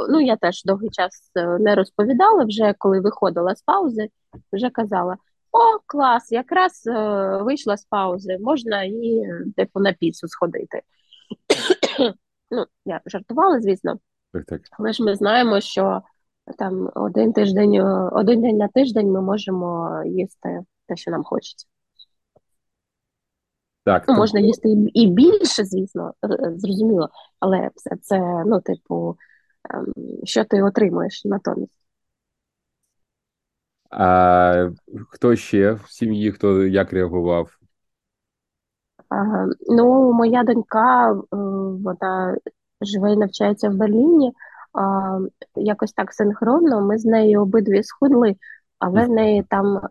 ну 0.10 0.22
я 0.22 0.36
теж 0.36 0.64
довгий 0.64 0.90
час 0.90 1.32
не 1.60 1.76
розповідала. 1.76 2.44
Вже 2.44 2.74
коли 2.78 3.00
виходила 3.00 3.56
з 3.56 3.62
паузи, 3.62 4.08
вже 4.54 4.70
казала: 4.70 5.18
о, 5.52 5.80
клас, 5.86 6.32
якраз 6.32 6.84
вийшла 7.42 7.78
з 7.78 7.86
паузи, 7.86 8.38
можна 8.42 8.84
і 8.84 9.24
типу 9.56 9.80
на 9.80 9.94
піцу 9.94 10.28
сходити. 10.28 10.82
ну, 12.52 12.66
я 12.86 13.02
жартувала, 13.06 13.62
звісно, 13.62 14.00
так, 14.34 14.46
так. 14.46 14.62
але 14.72 14.94
ж 14.94 15.04
ми 15.04 15.16
знаємо, 15.16 15.62
що 15.62 16.02
там 16.58 16.90
один 16.96 17.34
тиждень, 17.34 17.82
один 18.12 18.42
день 18.42 18.58
на 18.58 18.68
тиждень 18.68 19.12
ми 19.12 19.22
можемо 19.22 20.02
їсти 20.06 20.62
те, 20.88 20.96
що 20.96 21.12
нам 21.12 21.24
хочеться. 21.24 21.68
Так, 23.86 24.06
ну, 24.08 24.16
можна 24.16 24.40
їсти 24.40 24.70
і 24.94 25.08
більше, 25.08 25.66
звісно, 25.66 26.14
е, 26.22 26.28
е, 26.28 26.54
зрозуміло, 26.58 27.10
але 27.40 27.70
все 27.76 27.96
це, 28.02 28.44
ну, 28.46 28.62
типу, 28.62 29.18
ем, 29.74 29.94
що 30.24 30.44
ти 30.44 30.64
отримуєш 30.64 31.26
натомість. 31.26 31.80
А 33.90 34.70
хто 35.10 35.36
ще 35.36 35.72
в 35.72 35.86
сім'ї, 35.90 36.32
хто 36.32 36.64
як 36.64 36.94
реагував? 36.94 37.50
А, 39.10 39.46
ну, 39.70 40.14
моя 40.14 40.44
донька, 40.44 41.12
е, 41.12 41.16
вона 41.84 42.38
живе 42.82 43.14
і 43.14 43.18
навчається 43.18 43.70
в 43.70 43.76
Берліні. 43.76 44.34
А, 44.78 45.20
Якось 45.56 45.94
так 45.94 46.14
синхронно. 46.14 46.82
Ми 46.82 46.98
з 46.98 47.06
нею 47.06 47.42
обидві 47.42 47.84
схудли, 47.84 48.36
але 48.80 49.06
в 49.06 49.10
неї 49.10 49.44
там 49.50 49.82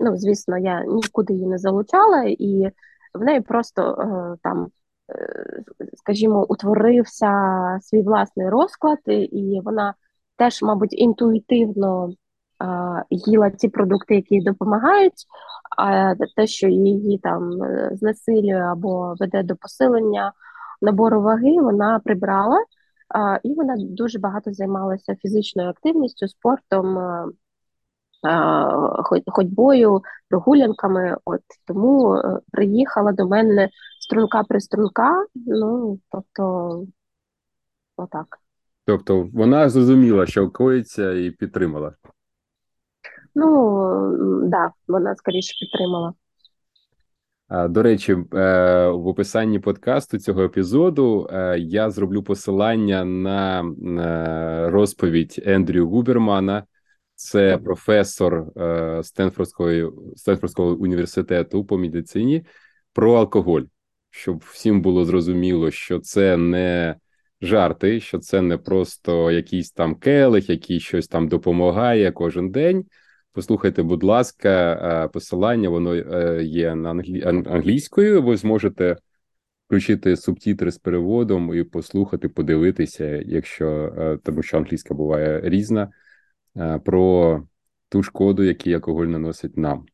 ну 0.00 0.16
звісно, 0.16 0.58
я 0.58 0.84
нікуди 0.84 1.32
її 1.32 1.46
не 1.46 1.58
залучала, 1.58 2.24
і 2.24 2.70
в 3.14 3.20
неї 3.20 3.40
просто 3.40 3.82
е, 3.82 4.36
там, 4.42 4.68
е, 5.12 5.62
скажімо, 5.94 6.46
утворився 6.48 7.32
свій 7.82 8.02
власний 8.02 8.48
розклад, 8.48 8.98
і 9.06 9.60
вона 9.64 9.94
теж, 10.36 10.62
мабуть, 10.62 10.92
інтуїтивно 10.92 12.10
їла 13.10 13.50
ті 13.50 13.68
продукти, 13.68 14.14
які 14.14 14.40
допомагають, 14.40 15.26
а 15.76 16.14
те, 16.36 16.46
що 16.46 16.68
її 16.68 17.18
там 17.18 17.62
е, 17.62 17.90
знесилює 17.92 18.60
або 18.72 19.14
веде 19.20 19.42
до 19.42 19.56
посилення 19.56 20.32
набору 20.82 21.22
ваги, 21.22 21.60
вона 21.60 22.00
прибрала. 22.04 22.64
І 23.42 23.54
вона 23.54 23.76
дуже 23.78 24.18
багато 24.18 24.52
займалася 24.52 25.16
фізичною 25.16 25.68
активністю, 25.68 26.28
спортом, 26.28 26.98
ходьбою, 29.26 30.02
прогулянками. 30.28 31.16
От 31.24 31.40
тому 31.66 32.14
е, 32.14 32.40
приїхала 32.52 33.12
до 33.12 33.28
мене 33.28 33.70
струнка 34.00 34.42
приструнка. 34.42 35.26
Ну 35.34 35.98
тобто, 36.10 36.86
отак. 37.96 38.38
Тобто 38.84 39.28
вона 39.34 39.68
зрозуміла, 39.68 40.26
що 40.26 40.50
коїться, 40.50 41.12
і 41.12 41.30
підтримала. 41.30 41.92
Ну 43.34 44.46
да, 44.48 44.72
вона 44.88 45.14
скоріше 45.14 45.54
підтримала. 45.60 46.14
До 47.50 47.82
речі, 47.82 48.12
е, 48.12 48.16
в 48.88 49.06
описанні 49.06 49.58
подкасту 49.58 50.18
цього 50.18 50.44
епізоду 50.44 51.28
е, 51.32 51.58
я 51.58 51.90
зроблю 51.90 52.22
посилання 52.22 53.04
на 53.04 53.62
розповідь 54.70 55.42
Ендрю 55.46 55.88
Губермана, 55.88 56.64
це 57.14 57.58
професор 57.58 58.52
е, 58.56 59.00
Стенфордської 59.04 59.90
Стенфордського 60.16 60.70
університету 60.70 61.64
по 61.64 61.78
медицині 61.78 62.44
про 62.92 63.14
алкоголь, 63.14 63.62
щоб 64.10 64.44
всім 64.46 64.82
було 64.82 65.04
зрозуміло, 65.04 65.70
що 65.70 65.98
це 65.98 66.36
не 66.36 66.96
жарти, 67.42 68.00
що 68.00 68.18
це 68.18 68.42
не 68.42 68.58
просто 68.58 69.30
якийсь 69.30 69.70
там 69.70 69.94
келих, 69.94 70.50
який 70.50 70.80
щось 70.80 71.08
там 71.08 71.28
допомагає 71.28 72.12
кожен 72.12 72.50
день. 72.50 72.84
Послухайте, 73.32 73.82
будь 73.82 74.02
ласка, 74.02 74.48
е, 75.04 75.08
посилання 75.08 75.68
воно 75.68 75.94
е, 75.94 76.42
є 76.44 76.74
на 76.74 76.90
англі... 76.90 77.22
англійською. 77.46 78.22
Ви 78.22 78.36
зможете 78.36 78.96
включити 79.66 80.16
субтітри 80.16 80.70
з 80.70 80.78
переводом 80.78 81.54
і 81.54 81.64
послухати, 81.64 82.28
подивитися, 82.28 83.04
якщо 83.26 83.92
тому, 84.24 84.42
що 84.42 84.56
англійська 84.56 84.94
буває 84.94 85.40
різна. 85.44 85.90
Е, 86.56 86.78
про 86.78 87.42
ту 87.88 88.02
шкоду, 88.02 88.42
яку 88.42 88.70
алкоголь 88.70 89.06
наносить 89.06 89.56
нам. 89.56 89.86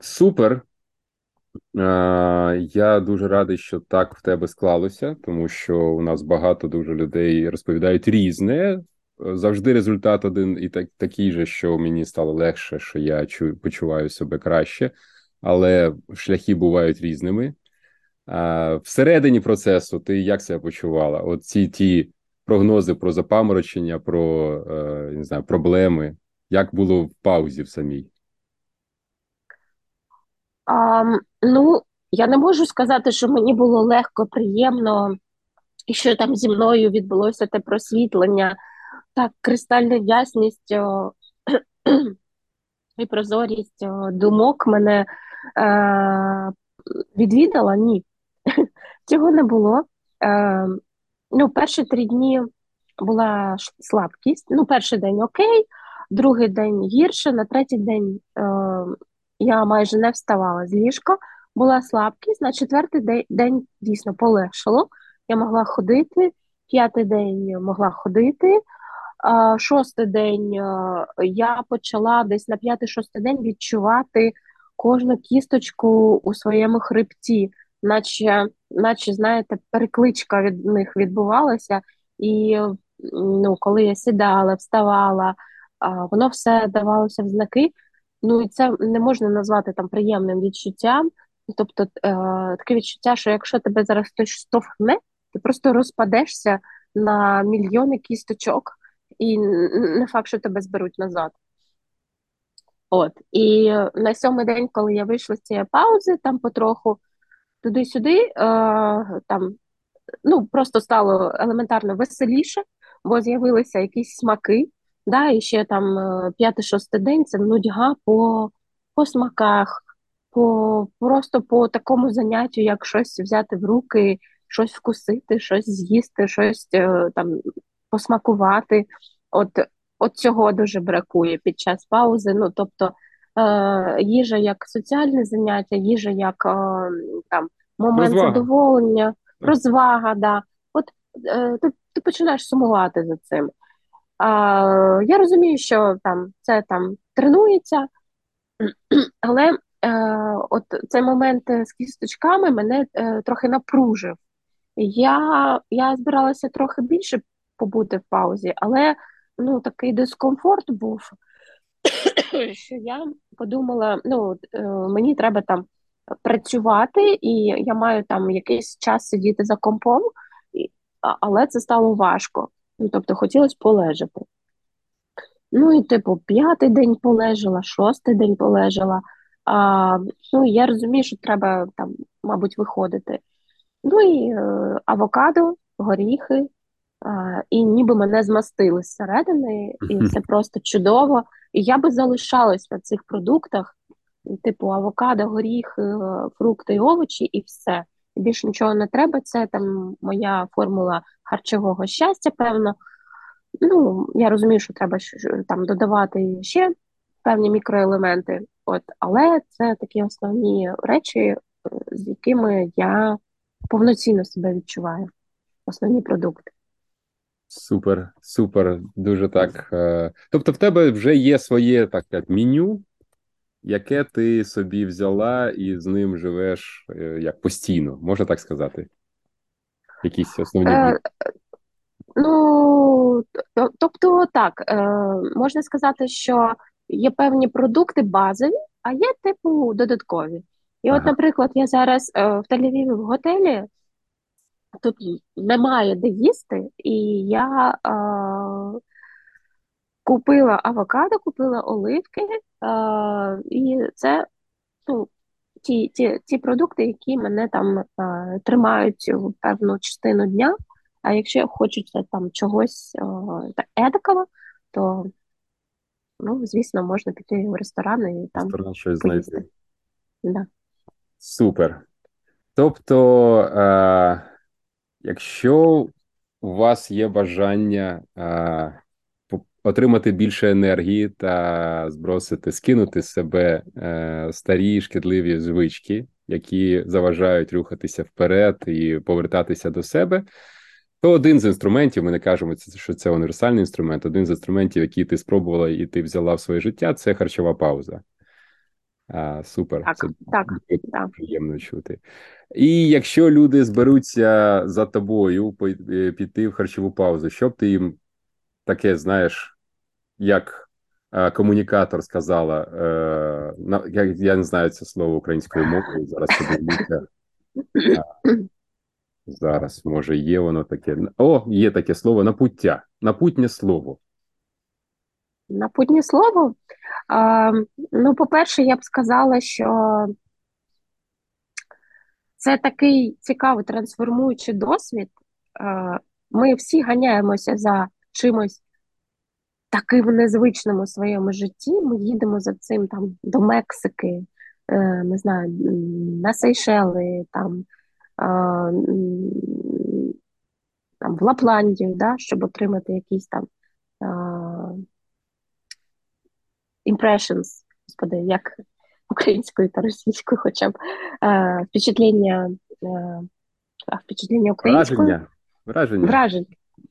Супер. 0.00 0.62
Е, 1.76 2.68
я 2.70 3.00
дуже 3.00 3.28
радий, 3.28 3.58
що 3.58 3.80
так 3.80 4.14
в 4.14 4.22
тебе 4.22 4.48
склалося, 4.48 5.16
тому 5.22 5.48
що 5.48 5.78
у 5.78 6.02
нас 6.02 6.22
багато 6.22 6.68
дуже 6.68 6.94
людей 6.94 7.48
розповідають 7.50 8.08
різне. 8.08 8.80
Завжди 9.22 9.72
результат 9.72 10.24
один 10.24 10.58
і 10.60 10.68
так, 10.68 10.88
такий 10.96 11.32
же, 11.32 11.46
що 11.46 11.78
мені 11.78 12.04
стало 12.04 12.32
легше, 12.32 12.78
що 12.78 12.98
я 12.98 13.26
чую, 13.26 13.56
почуваю 13.56 14.08
себе 14.08 14.38
краще, 14.38 14.90
але 15.40 15.94
шляхи 16.14 16.54
бувають 16.54 17.00
різними. 17.00 17.54
А, 18.26 18.76
Всередині 18.76 19.40
процесу 19.40 20.00
ти 20.00 20.20
як 20.20 20.42
себе 20.42 20.58
почувала? 20.58 21.20
От 21.20 21.44
ці 21.44 21.68
ті 21.68 22.10
прогнози 22.44 22.94
про 22.94 23.12
запаморочення, 23.12 23.98
про 23.98 24.54
е, 24.70 25.10
не 25.12 25.24
знаю, 25.24 25.42
проблеми? 25.42 26.16
Як 26.50 26.74
було 26.74 27.04
в 27.04 27.14
паузі 27.22 27.62
в 27.62 27.68
самій? 27.68 28.06
А, 30.64 31.04
Ну, 31.42 31.82
я 32.10 32.26
не 32.26 32.36
можу 32.36 32.66
сказати, 32.66 33.12
що 33.12 33.28
мені 33.28 33.54
було 33.54 33.82
легко, 33.82 34.26
приємно 34.26 35.16
і 35.86 35.94
що 35.94 36.16
там 36.16 36.36
зі 36.36 36.48
мною 36.48 36.90
відбулося 36.90 37.46
те 37.46 37.60
просвітлення, 37.60 38.56
так, 39.20 39.32
кристальна 39.40 39.94
ясність 39.94 40.72
о, 40.72 41.12
і 42.98 43.06
прозорість 43.06 43.82
о, 43.82 44.10
думок 44.12 44.66
мене 44.66 45.06
е, 45.58 46.52
відвідала? 47.16 47.76
Ні. 47.76 48.04
Цього 49.06 49.30
не 49.30 49.42
було. 49.42 49.82
Е, 50.24 50.66
ну, 51.30 51.48
перші 51.48 51.84
три 51.84 52.06
дні 52.06 52.42
була 52.98 53.56
слабкість. 53.78 54.46
Ну, 54.50 54.66
перший 54.66 54.98
день 54.98 55.22
окей, 55.22 55.66
другий 56.10 56.48
день 56.48 56.82
гірше, 56.82 57.32
на 57.32 57.44
третій 57.44 57.78
день 57.78 58.20
е, 58.38 58.42
я 59.38 59.64
майже 59.64 59.98
не 59.98 60.10
вставала 60.10 60.66
з 60.66 60.74
ліжка, 60.74 61.16
була 61.54 61.82
слабкість, 61.82 62.42
на 62.42 62.52
четвертий 62.52 63.26
день, 63.30 63.66
дійсно 63.80 64.14
полегшало. 64.14 64.88
Я 65.28 65.36
могла 65.36 65.64
ходити, 65.64 66.32
п'ятий 66.70 67.04
день 67.04 67.62
могла 67.62 67.90
ходити. 67.90 68.60
Шостий 69.58 70.06
день 70.06 70.54
е, 70.54 71.06
я 71.18 71.62
почала 71.68 72.24
десь 72.24 72.48
на 72.48 72.56
п'ятий-шостий 72.56 73.22
день 73.22 73.42
відчувати 73.42 74.32
кожну 74.76 75.16
кісточку 75.16 76.20
у 76.24 76.34
своєму 76.34 76.80
хребті, 76.80 77.50
наче, 77.82 78.46
наче, 78.70 79.12
знаєте, 79.12 79.56
перекличка 79.70 80.42
від 80.42 80.64
них 80.64 80.96
відбувалася. 80.96 81.80
І 82.18 82.58
ну, 83.12 83.56
коли 83.60 83.82
я 83.82 83.94
сідала, 83.94 84.54
вставала, 84.54 85.34
воно 86.10 86.28
все 86.28 86.66
давалося 86.68 87.22
в 87.22 87.28
знаки. 87.28 87.70
Ну 88.22 88.42
і 88.42 88.48
це 88.48 88.72
не 88.80 89.00
можна 89.00 89.28
назвати 89.28 89.72
там 89.72 89.88
приємним 89.88 90.40
відчуттям. 90.40 91.10
Тобто, 91.56 91.82
е, 91.82 91.88
таке 92.58 92.74
відчуття, 92.74 93.16
що 93.16 93.30
якщо 93.30 93.58
тебе 93.58 93.84
зараз 93.84 94.06
хтось 94.08 94.28
штовхне, 94.28 94.98
ти 95.32 95.38
просто 95.38 95.72
розпадешся 95.72 96.58
на 96.94 97.42
мільйони 97.42 97.98
кісточок 97.98 98.79
і 99.20 99.38
не 99.38 100.06
факт, 100.06 100.28
що 100.28 100.38
тебе 100.38 100.60
зберуть 100.60 100.98
назад. 100.98 101.30
От. 102.90 103.12
І 103.32 103.70
на 103.94 104.14
сьомий 104.14 104.44
день, 104.46 104.68
коли 104.72 104.94
я 104.94 105.04
вийшла 105.04 105.36
з 105.36 105.40
цієї 105.40 105.66
паузи, 105.70 106.16
там 106.16 106.38
потроху 106.38 106.98
туди-сюди, 107.62 108.18
е, 108.18 108.32
там 109.26 109.54
ну, 110.24 110.46
просто 110.46 110.80
стало 110.80 111.32
елементарно 111.34 111.96
веселіше, 111.96 112.62
бо 113.04 113.20
з'явилися 113.20 113.78
якісь 113.78 114.16
смаки. 114.16 114.68
Да, 115.06 115.30
і 115.30 115.40
ще 115.40 115.64
там 115.64 115.98
е, 115.98 116.32
п'ятий-шостий 116.38 117.00
день 117.00 117.24
це 117.24 117.38
нудьга 117.38 117.94
по, 118.04 118.50
по 118.94 119.06
смаках, 119.06 119.82
по, 120.30 120.88
просто 121.00 121.42
по 121.42 121.68
такому 121.68 122.10
заняттю, 122.10 122.60
як 122.60 122.86
щось 122.86 123.20
взяти 123.20 123.56
в 123.56 123.64
руки, 123.64 124.18
щось 124.48 124.72
вкусити, 124.72 125.40
щось 125.40 125.70
з'їсти, 125.70 126.28
щось 126.28 126.68
е, 126.74 127.10
там 127.14 127.40
посмакувати. 127.90 128.86
От, 129.30 129.48
от 129.98 130.16
цього 130.16 130.52
дуже 130.52 130.80
бракує 130.80 131.38
під 131.38 131.60
час 131.60 131.84
паузи. 131.84 132.34
Ну, 132.34 132.50
тобто 132.50 132.90
е, 133.38 134.02
їжа 134.02 134.36
як 134.36 134.64
соціальне 134.68 135.24
заняття, 135.24 135.76
їжа 135.76 136.10
як 136.10 136.46
е, 136.46 136.50
там 137.28 137.48
момент 137.78 138.12
Розвага. 138.12 138.28
задоволення, 138.34 139.14
розвага, 139.40 140.14
да. 140.14 140.42
От 140.72 140.84
е, 141.26 141.58
ти, 141.62 141.70
ти 141.92 142.00
починаєш 142.00 142.48
сумувати 142.48 143.04
за 143.04 143.16
цим. 143.16 143.50
А, 144.18 145.00
я 145.06 145.18
розумію, 145.18 145.58
що 145.58 145.96
там 146.02 146.32
це 146.42 146.62
там 146.68 146.96
тренується, 147.14 147.86
але 149.20 149.58
е, 149.84 149.90
от 150.50 150.64
цей 150.88 151.02
момент 151.02 151.50
е, 151.50 151.64
з 151.64 151.72
кісточками 151.72 152.50
мене 152.50 152.86
е, 152.94 153.22
трохи 153.22 153.48
напружив. 153.48 154.14
Я, 154.76 155.60
я 155.70 155.96
збиралася 155.96 156.48
трохи 156.48 156.82
більше 156.82 157.20
побути 157.60 157.96
в 157.96 158.02
паузі, 158.08 158.52
але 158.56 158.94
ну, 159.38 159.60
такий 159.60 159.92
дискомфорт 159.92 160.70
був, 160.70 161.00
що 162.52 162.74
я 162.74 163.06
подумала: 163.36 164.00
ну, 164.04 164.36
е, 164.52 164.62
мені 164.68 165.14
треба 165.14 165.42
там 165.42 165.64
працювати, 166.22 167.18
і 167.20 167.34
я 167.44 167.74
маю 167.74 168.04
там 168.04 168.30
якийсь 168.30 168.78
час 168.78 169.08
сидіти 169.08 169.44
за 169.44 169.56
компом, 169.56 170.02
але 171.20 171.46
це 171.46 171.60
стало 171.60 171.94
важко. 171.94 172.48
Ну, 172.78 172.88
тобто 172.88 173.14
хотілося 173.14 173.56
полежати. 173.58 174.20
Ну 175.52 175.72
і 175.72 175.82
типу, 175.82 176.16
п'ятий 176.16 176.68
день 176.68 176.94
полежала, 176.94 177.62
шостий 177.62 178.14
день 178.14 178.36
полежала. 178.36 179.00
А, 179.44 179.98
ну, 180.32 180.44
я 180.46 180.66
розумію, 180.66 181.04
що 181.04 181.16
треба 181.16 181.66
там, 181.76 181.94
мабуть, 182.22 182.58
виходити. 182.58 183.18
Ну 183.84 184.00
і 184.00 184.30
е, 184.30 184.80
авокадо, 184.84 185.54
горіхи, 185.78 186.46
і 187.50 187.64
ніби 187.64 187.94
мене 187.94 188.22
змастили 188.22 188.82
зсередини, 188.82 189.74
і 189.90 190.08
це 190.08 190.20
просто 190.20 190.60
чудово. 190.60 191.22
І 191.52 191.62
я 191.62 191.78
би 191.78 191.90
залишалась 191.90 192.70
на 192.70 192.80
цих 192.80 193.04
продуктах, 193.04 193.76
типу 194.42 194.72
авокадо, 194.72 195.26
горіхи, 195.26 195.82
е, 195.82 196.28
фрукти 196.38 196.74
і 196.74 196.80
овочі, 196.80 197.24
і 197.24 197.42
все. 197.46 197.84
І 198.16 198.20
більше 198.20 198.46
нічого 198.46 198.74
не 198.74 198.86
треба. 198.86 199.20
Це 199.20 199.46
там 199.46 199.96
моя 200.00 200.48
формула 200.52 201.02
харчового 201.22 201.86
щастя, 201.86 202.30
певно. 202.30 202.74
Ну, 203.60 204.06
я 204.14 204.30
розумію, 204.30 204.60
що 204.60 204.72
треба 204.72 204.98
там 205.48 205.66
додавати 205.66 206.38
ще 206.42 206.74
певні 207.22 207.50
мікроелементи, 207.50 208.40
от, 208.64 208.82
але 208.98 209.40
це 209.48 209.76
такі 209.80 210.02
основні 210.02 210.70
речі, 210.82 211.20
е, 211.20 211.36
з 211.92 212.08
якими 212.08 212.72
я 212.76 213.18
повноцінно 213.70 214.24
себе 214.24 214.54
відчуваю. 214.54 215.06
Основні 215.66 216.02
продукти. 216.02 216.52
Супер, 217.52 218.12
супер, 218.20 218.80
дуже 218.96 219.28
так. 219.28 219.70
е, 219.72 220.12
Тобто, 220.30 220.52
в 220.52 220.56
тебе 220.56 220.90
вже 220.90 221.16
є 221.16 221.38
своє 221.38 221.86
так 221.86 222.04
як 222.10 222.30
меню, 222.30 222.82
яке 223.62 224.04
ти 224.04 224.44
собі 224.44 224.86
взяла 224.86 225.50
і 225.50 225.78
з 225.78 225.86
ним 225.86 226.18
живеш 226.18 226.86
е, 226.90 227.18
як 227.20 227.40
постійно, 227.40 227.98
можна 228.02 228.26
так 228.26 228.40
сказати? 228.40 228.88
Якісь 230.04 230.38
основні 230.38 230.72
Е, 230.72 230.98
ну, 232.16 233.22
тобто, 233.78 234.26
так, 234.32 234.64
е, 234.68 234.82
можна 235.36 235.62
сказати, 235.62 236.08
що 236.08 236.54
є 236.88 237.10
певні 237.10 237.48
продукти 237.48 238.02
базові, 238.02 238.56
а 238.82 238.92
є 238.92 239.12
типу 239.22 239.74
додаткові. 239.74 240.42
І 240.82 240.92
от, 240.92 241.04
наприклад, 241.04 241.50
я 241.54 241.66
зараз 241.66 242.12
е, 242.14 242.26
в 242.26 242.42
Тель-Авіві 242.50 242.94
в 242.94 243.04
готелі, 243.04 243.64
тут 244.82 244.96
немає 245.36 245.94
де 245.94 246.08
їсти, 246.08 246.70
і 246.78 247.26
я 247.26 247.70
е, 247.70 248.80
купила 250.04 250.60
авокадо, 250.64 251.18
купила 251.18 251.60
оливки, 251.60 252.20
е, 252.20 253.38
і 253.44 253.78
це 253.94 254.26
ну, 254.88 255.08
ті, 255.62 255.88
ті, 255.88 256.20
ті 256.24 256.38
продукти, 256.38 256.86
які 256.86 257.16
мене 257.16 257.48
там 257.48 257.78
е, 257.78 257.84
тримають 258.44 259.10
в 259.14 259.32
певну 259.40 259.78
частину 259.78 260.26
дня. 260.26 260.56
А 261.02 261.12
якщо 261.12 261.48
хочеться 261.48 262.02
там 262.10 262.30
чогось 262.30 262.94
е, 262.94 263.84
едакого, 263.86 264.26
то 264.70 265.04
ну, 266.20 266.46
звісно, 266.46 266.82
можна 266.82 267.12
піти 267.12 267.46
в 267.48 267.54
ресторан 267.54 268.08
і 268.08 268.28
там 268.34 268.42
Ресторан 268.42 268.74
щось 268.74 269.00
поїсти. 269.00 269.30
знайти. 269.30 269.48
Да. 270.22 270.46
Супер. 271.18 271.86
Тобто, 272.54 273.38
е, 273.40 274.29
якщо 275.02 275.86
у 276.40 276.54
вас 276.54 276.90
є 276.90 277.08
бажання 277.08 278.02
е, 278.18 278.80
отримати 279.62 280.12
більше 280.12 280.50
енергії 280.50 281.08
та 281.08 281.90
збросити, 281.90 282.52
скинути 282.52 283.02
з 283.02 283.08
себе 283.08 283.62
е, 283.76 284.28
старі 284.32 284.80
шкідливі 284.80 285.40
звички, 285.40 286.06
які 286.28 286.82
заважають 286.86 287.52
рухатися 287.52 288.02
вперед 288.02 288.64
і 288.66 288.98
повертатися 288.98 289.70
до 289.70 289.82
себе, 289.82 290.24
то 291.00 291.10
один 291.10 291.40
з 291.40 291.44
інструментів, 291.44 292.04
ми 292.04 292.10
не 292.10 292.18
кажемо, 292.18 292.54
що 292.76 292.94
це 292.94 293.10
універсальний 293.10 293.60
інструмент, 293.60 294.06
один 294.06 294.26
з 294.26 294.30
інструментів, 294.30 294.82
який 294.82 295.04
ти 295.04 295.18
спробувала 295.18 295.68
і 295.68 295.86
ти 295.86 296.02
взяла 296.02 296.34
в 296.34 296.40
своє 296.40 296.60
життя, 296.60 296.94
це 296.94 297.14
харчова 297.14 297.54
пауза. 297.54 298.00
А, 299.12 299.42
супер. 299.44 299.84
Так, 299.84 299.96
Це 299.96 300.08
так, 300.32 300.46
дуже 300.70 300.82
так. 300.92 301.10
приємно 301.10 301.58
чути. 301.58 301.98
І 302.54 302.88
якщо 302.88 303.30
люди 303.30 303.64
зберуться 303.64 304.62
за 304.66 304.86
тобою 304.86 305.56
е, 305.90 306.12
піти 306.12 306.48
в 306.48 306.52
харчову 306.52 306.90
паузу, 306.90 307.30
що 307.30 307.48
б 307.48 307.56
ти 307.56 307.68
їм 307.68 307.94
таке, 308.64 308.96
знаєш, 308.96 309.58
як 310.18 310.68
е, 311.12 311.30
комунікатор 311.30 312.04
сказала, 312.04 312.62
е, 312.62 313.54
на, 313.58 313.84
я, 313.88 314.04
я 314.04 314.36
не 314.36 314.44
знаю 314.44 314.70
це 314.70 314.84
слово 314.84 315.16
українською 315.16 315.66
мовою, 315.66 316.06
зараз 316.06 316.28
подивлюся. 316.38 317.06
А, 317.98 318.30
Зараз, 319.26 319.84
може, 319.84 320.16
є 320.16 320.40
воно 320.40 320.64
таке. 320.64 320.96
О, 321.18 321.44
є 321.46 321.70
таке 321.70 321.94
слово 321.94 322.24
напуття. 322.24 322.82
Напутнє 323.00 323.48
слово. 323.48 323.98
Напутнє 325.48 326.02
слово. 326.02 326.54
Ну, 327.92 328.14
по-перше, 328.14 328.62
я 328.62 328.76
б 328.76 328.84
сказала, 328.84 329.40
що 329.40 330.06
це 332.36 332.58
такий 332.58 333.16
цікавий 333.20 333.64
трансформуючий 333.64 334.54
досвід, 334.54 335.08
ми 336.30 336.54
всі 336.54 336.82
ганяємося 336.82 337.56
за 337.56 337.88
чимось 338.12 338.62
таким 339.70 340.06
незвичним 340.06 340.80
у 340.80 340.86
своєму 340.86 341.32
житті. 341.32 341.80
Ми 341.82 341.96
їдемо 341.96 342.40
за 342.40 342.54
цим 342.54 342.88
там 342.88 343.18
до 343.22 343.40
Мексики, 343.40 344.26
е, 344.68 345.04
не 345.04 345.18
знаю, 345.18 345.50
на 346.22 346.34
Сейшели, 346.34 347.26
там, 347.32 347.64
там 350.98 351.16
в 351.16 351.22
Лапландію, 351.22 351.94
да, 351.94 352.14
щоб 352.18 352.44
отримати 352.44 352.92
якісь 352.92 353.26
там 353.26 353.46
е, 354.02 354.06
impressions, 356.86 357.64
господи, 357.88 358.16
як 358.16 358.42
українською 359.10 359.68
та 359.68 359.80
російською, 359.80 360.40
хоча 360.42 360.70
б 360.70 360.78
е, 361.24 361.64
впечатлення, 361.68 362.50
е, 362.82 363.20
впечатлення 364.04 364.52
українською, 364.52 364.98
Враження. 364.98 365.26
Враження. 365.66 366.06
вражень. 366.06 366.46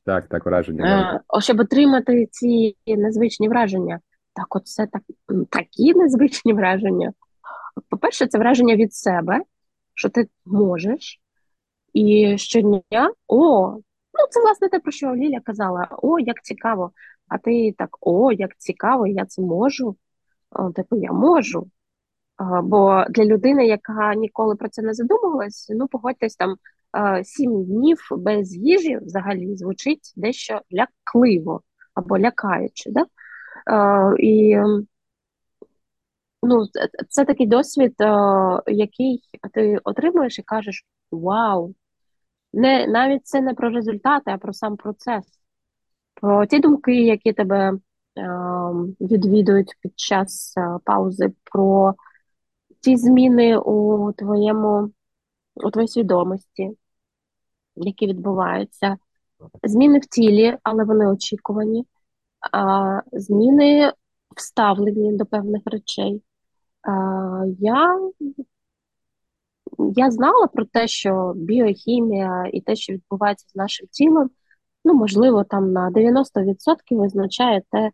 Так, 0.05 0.27
так, 0.27 0.45
враження. 0.45 1.21
Е, 1.37 1.41
щоб 1.41 1.59
отримати 1.59 2.25
ці 2.31 2.75
незвичні 2.87 3.49
враження. 3.49 3.99
Так, 4.33 4.55
оце 4.55 4.87
так, 4.87 5.01
такі 5.49 5.93
незвичні 5.93 6.53
враження. 6.53 7.13
По-перше, 7.89 8.27
це 8.27 8.39
враження 8.39 8.75
від 8.75 8.93
себе, 8.93 9.41
що 9.93 10.09
ти 10.09 10.27
можеш, 10.45 11.21
і 11.93 12.37
щодня, 12.37 13.13
о, 13.27 13.71
ну 14.13 14.27
це 14.29 14.41
власне 14.41 14.69
те, 14.69 14.79
про 14.79 14.91
що 14.91 15.15
Ліля 15.15 15.39
казала: 15.39 15.87
о, 16.01 16.19
як 16.19 16.43
цікаво. 16.43 16.91
А 17.29 17.37
ти 17.37 17.75
так, 17.77 17.97
о, 18.01 18.31
як 18.31 18.57
цікаво, 18.57 19.07
я 19.07 19.25
це 19.25 19.41
можу. 19.41 19.95
О, 20.51 20.71
типу, 20.71 20.95
я 20.95 21.11
можу. 21.11 21.67
Бо 22.63 23.05
для 23.09 23.25
людини, 23.25 23.67
яка 23.67 24.15
ніколи 24.15 24.55
про 24.55 24.69
це 24.69 24.81
не 24.81 24.93
задумувалась, 24.93 25.71
ну 25.75 25.87
погодьтесь 25.87 26.35
там 26.35 26.55
е, 26.97 27.23
сім 27.23 27.65
днів 27.65 27.97
без 28.11 28.55
їжі 28.55 28.97
взагалі 28.97 29.55
звучить 29.55 30.13
дещо 30.15 30.61
лякливо 30.73 31.61
або 31.93 32.19
лякаюче. 32.19 32.91
Да? 32.91 33.05
Е, 33.71 34.15
І 34.19 34.57
ну, 36.43 36.65
це, 37.09 37.25
такий 37.25 37.47
досвід, 37.47 37.95
е, 38.01 38.05
який 38.67 39.21
ти 39.53 39.79
отримуєш 39.83 40.39
і 40.39 40.43
кажеш: 40.43 40.85
Вау! 41.11 41.75
Не, 42.53 42.87
навіть 42.87 43.27
це 43.27 43.41
не 43.41 43.53
про 43.53 43.69
результати, 43.69 44.31
а 44.31 44.37
про 44.37 44.53
сам 44.53 44.77
процес, 44.77 45.25
про 46.21 46.45
ті 46.45 46.59
думки, 46.59 47.03
які 47.03 47.33
тебе 47.33 47.73
е, 47.73 47.77
відвідують 49.01 49.75
під 49.81 49.99
час 49.99 50.53
е, 50.57 50.77
паузи, 50.83 51.33
про 51.43 51.95
ті 52.81 52.97
зміни 52.97 53.57
у 53.57 54.11
твоєму, 54.11 54.91
у 55.55 55.71
твоїй 55.71 55.87
свідомості, 55.87 56.71
які 57.75 58.07
відбуваються, 58.07 58.97
зміни 59.63 59.99
в 59.99 60.05
тілі, 60.05 60.57
але 60.63 60.83
вони 60.83 61.07
очікувані, 61.07 61.85
зміни 63.11 63.93
в 64.35 64.41
ставленні 64.41 65.17
до 65.17 65.25
певних 65.25 65.61
речей. 65.65 66.21
Я, 67.59 67.99
я 69.95 70.11
знала 70.11 70.47
про 70.47 70.65
те, 70.65 70.87
що 70.87 71.33
біохімія 71.35 72.49
і 72.53 72.61
те, 72.61 72.75
що 72.75 72.93
відбувається 72.93 73.47
з 73.49 73.55
нашим 73.55 73.87
тілом, 73.87 74.29
ну, 74.85 74.93
можливо, 74.93 75.43
там 75.43 75.71
на 75.71 75.89
90% 75.89 76.25
визначає 76.89 77.61
те, 77.71 77.91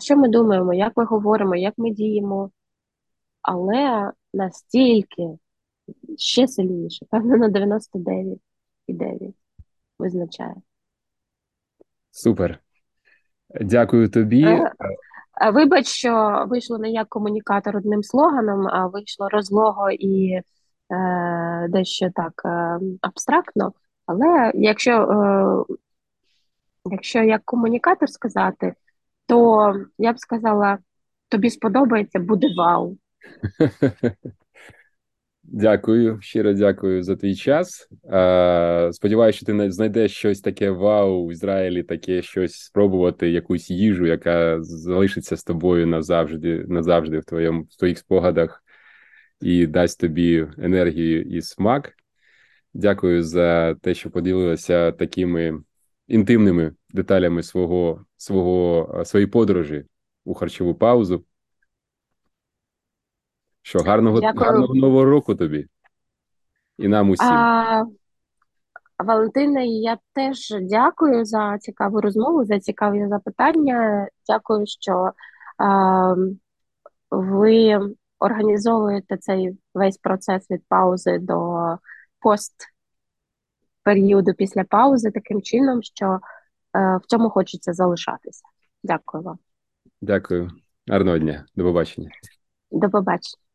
що 0.00 0.16
ми 0.16 0.28
думаємо, 0.28 0.74
як 0.74 0.96
ми 0.96 1.04
говоримо, 1.04 1.56
як 1.56 1.74
ми 1.76 1.90
діємо, 1.90 2.50
але 3.42 4.12
настільки 4.34 5.38
ще 6.16 6.48
сильніше, 6.48 7.06
певно, 7.10 7.36
на 7.36 7.48
99,9 7.48 9.32
визначає. 9.98 10.54
Супер. 12.10 12.58
Дякую 13.60 14.08
тобі. 14.08 14.44
Е, 14.44 14.72
е, 15.40 15.50
Вибач, 15.50 15.86
що 15.86 16.44
вийшло 16.48 16.78
не 16.78 16.90
як 16.90 17.08
комунікатор 17.08 17.76
одним 17.76 18.02
слоганом, 18.02 18.68
а 18.68 18.86
вийшло 18.86 19.28
розлого 19.28 19.90
і 19.90 20.30
е, 20.32 20.42
дещо 21.68 22.10
так 22.14 22.42
е, 22.44 22.78
абстрактно. 23.00 23.72
Але 24.08 24.52
якщо, 24.54 24.92
е, 24.92 25.74
якщо 26.90 27.22
як 27.22 27.42
комунікатор 27.44 28.08
сказати, 28.08 28.74
то 29.26 29.74
я 29.98 30.12
б 30.12 30.18
сказала, 30.18 30.78
тобі 31.28 31.50
сподобається, 31.50 32.18
буде 32.18 32.46
вау. 32.56 32.98
Дякую, 35.42 36.20
щиро 36.20 36.52
дякую 36.52 37.02
за 37.02 37.16
твій 37.16 37.34
час. 37.34 37.88
Сподіваюся, 38.92 39.36
що 39.36 39.46
ти 39.46 39.70
знайдеш 39.70 40.12
щось 40.12 40.40
таке 40.40 40.70
вау 40.70 41.26
в 41.26 41.32
Ізраїлі, 41.32 41.82
таке 41.82 42.22
щось 42.22 42.54
спробувати, 42.54 43.30
якусь 43.30 43.70
їжу, 43.70 44.06
яка 44.06 44.62
залишиться 44.62 45.36
з 45.36 45.44
тобою 45.44 45.86
назавжди, 45.86 46.64
назавжди 46.68 47.18
в 47.18 47.24
твоєму 47.24 47.62
в 47.62 47.76
твоїх 47.76 47.98
спогадах 47.98 48.62
і 49.40 49.66
дасть 49.66 50.00
тобі 50.00 50.46
енергію 50.58 51.22
і 51.22 51.42
смак. 51.42 51.92
Дякую 52.74 53.22
за 53.22 53.74
те, 53.74 53.94
що 53.94 54.10
поділилася 54.10 54.92
такими 54.92 55.62
інтимними 56.06 56.72
деталями 56.90 57.42
свого, 57.42 58.04
свого 58.16 58.88
е, 59.00 59.04
своєї 59.04 59.26
подорожі 59.26 59.84
у 60.24 60.34
харчову 60.34 60.74
паузу. 60.74 61.24
Що 63.62 63.78
гарного, 63.78 64.20
Дякую. 64.20 64.44
гарного 64.44 64.74
нового 64.74 65.04
року 65.04 65.34
тобі 65.34 65.66
і 66.78 66.88
нам 66.88 67.10
усім. 67.10 67.26
А, 67.26 67.84
Валентина, 69.04 69.60
я 69.60 69.98
теж 70.12 70.54
дякую 70.60 71.24
за 71.24 71.58
цікаву 71.58 72.00
розмову, 72.00 72.44
за 72.44 72.58
цікаві 72.58 73.08
запитання. 73.08 74.08
Дякую, 74.28 74.66
що 74.66 75.12
а, 75.58 76.14
ви 77.10 77.80
організовуєте 78.18 79.16
цей 79.16 79.58
весь 79.74 79.98
процес 79.98 80.50
від 80.50 80.62
паузи 80.68 81.18
до 81.18 81.78
пост 82.20 82.54
періоду 83.82 84.34
після 84.34 84.64
паузи 84.64 85.10
таким 85.10 85.42
чином, 85.42 85.82
що 85.82 86.06
е, 86.76 86.96
в 86.96 87.06
цьому 87.06 87.30
хочеться 87.30 87.72
залишатися. 87.72 88.42
Дякую 88.82 89.22
вам. 89.22 89.38
Дякую. 90.00 90.50
Гарного 90.88 91.18
дня. 91.18 91.46
До 91.54 91.64
побачення. 91.64 92.10
До 92.70 92.90
побачення. 92.90 93.47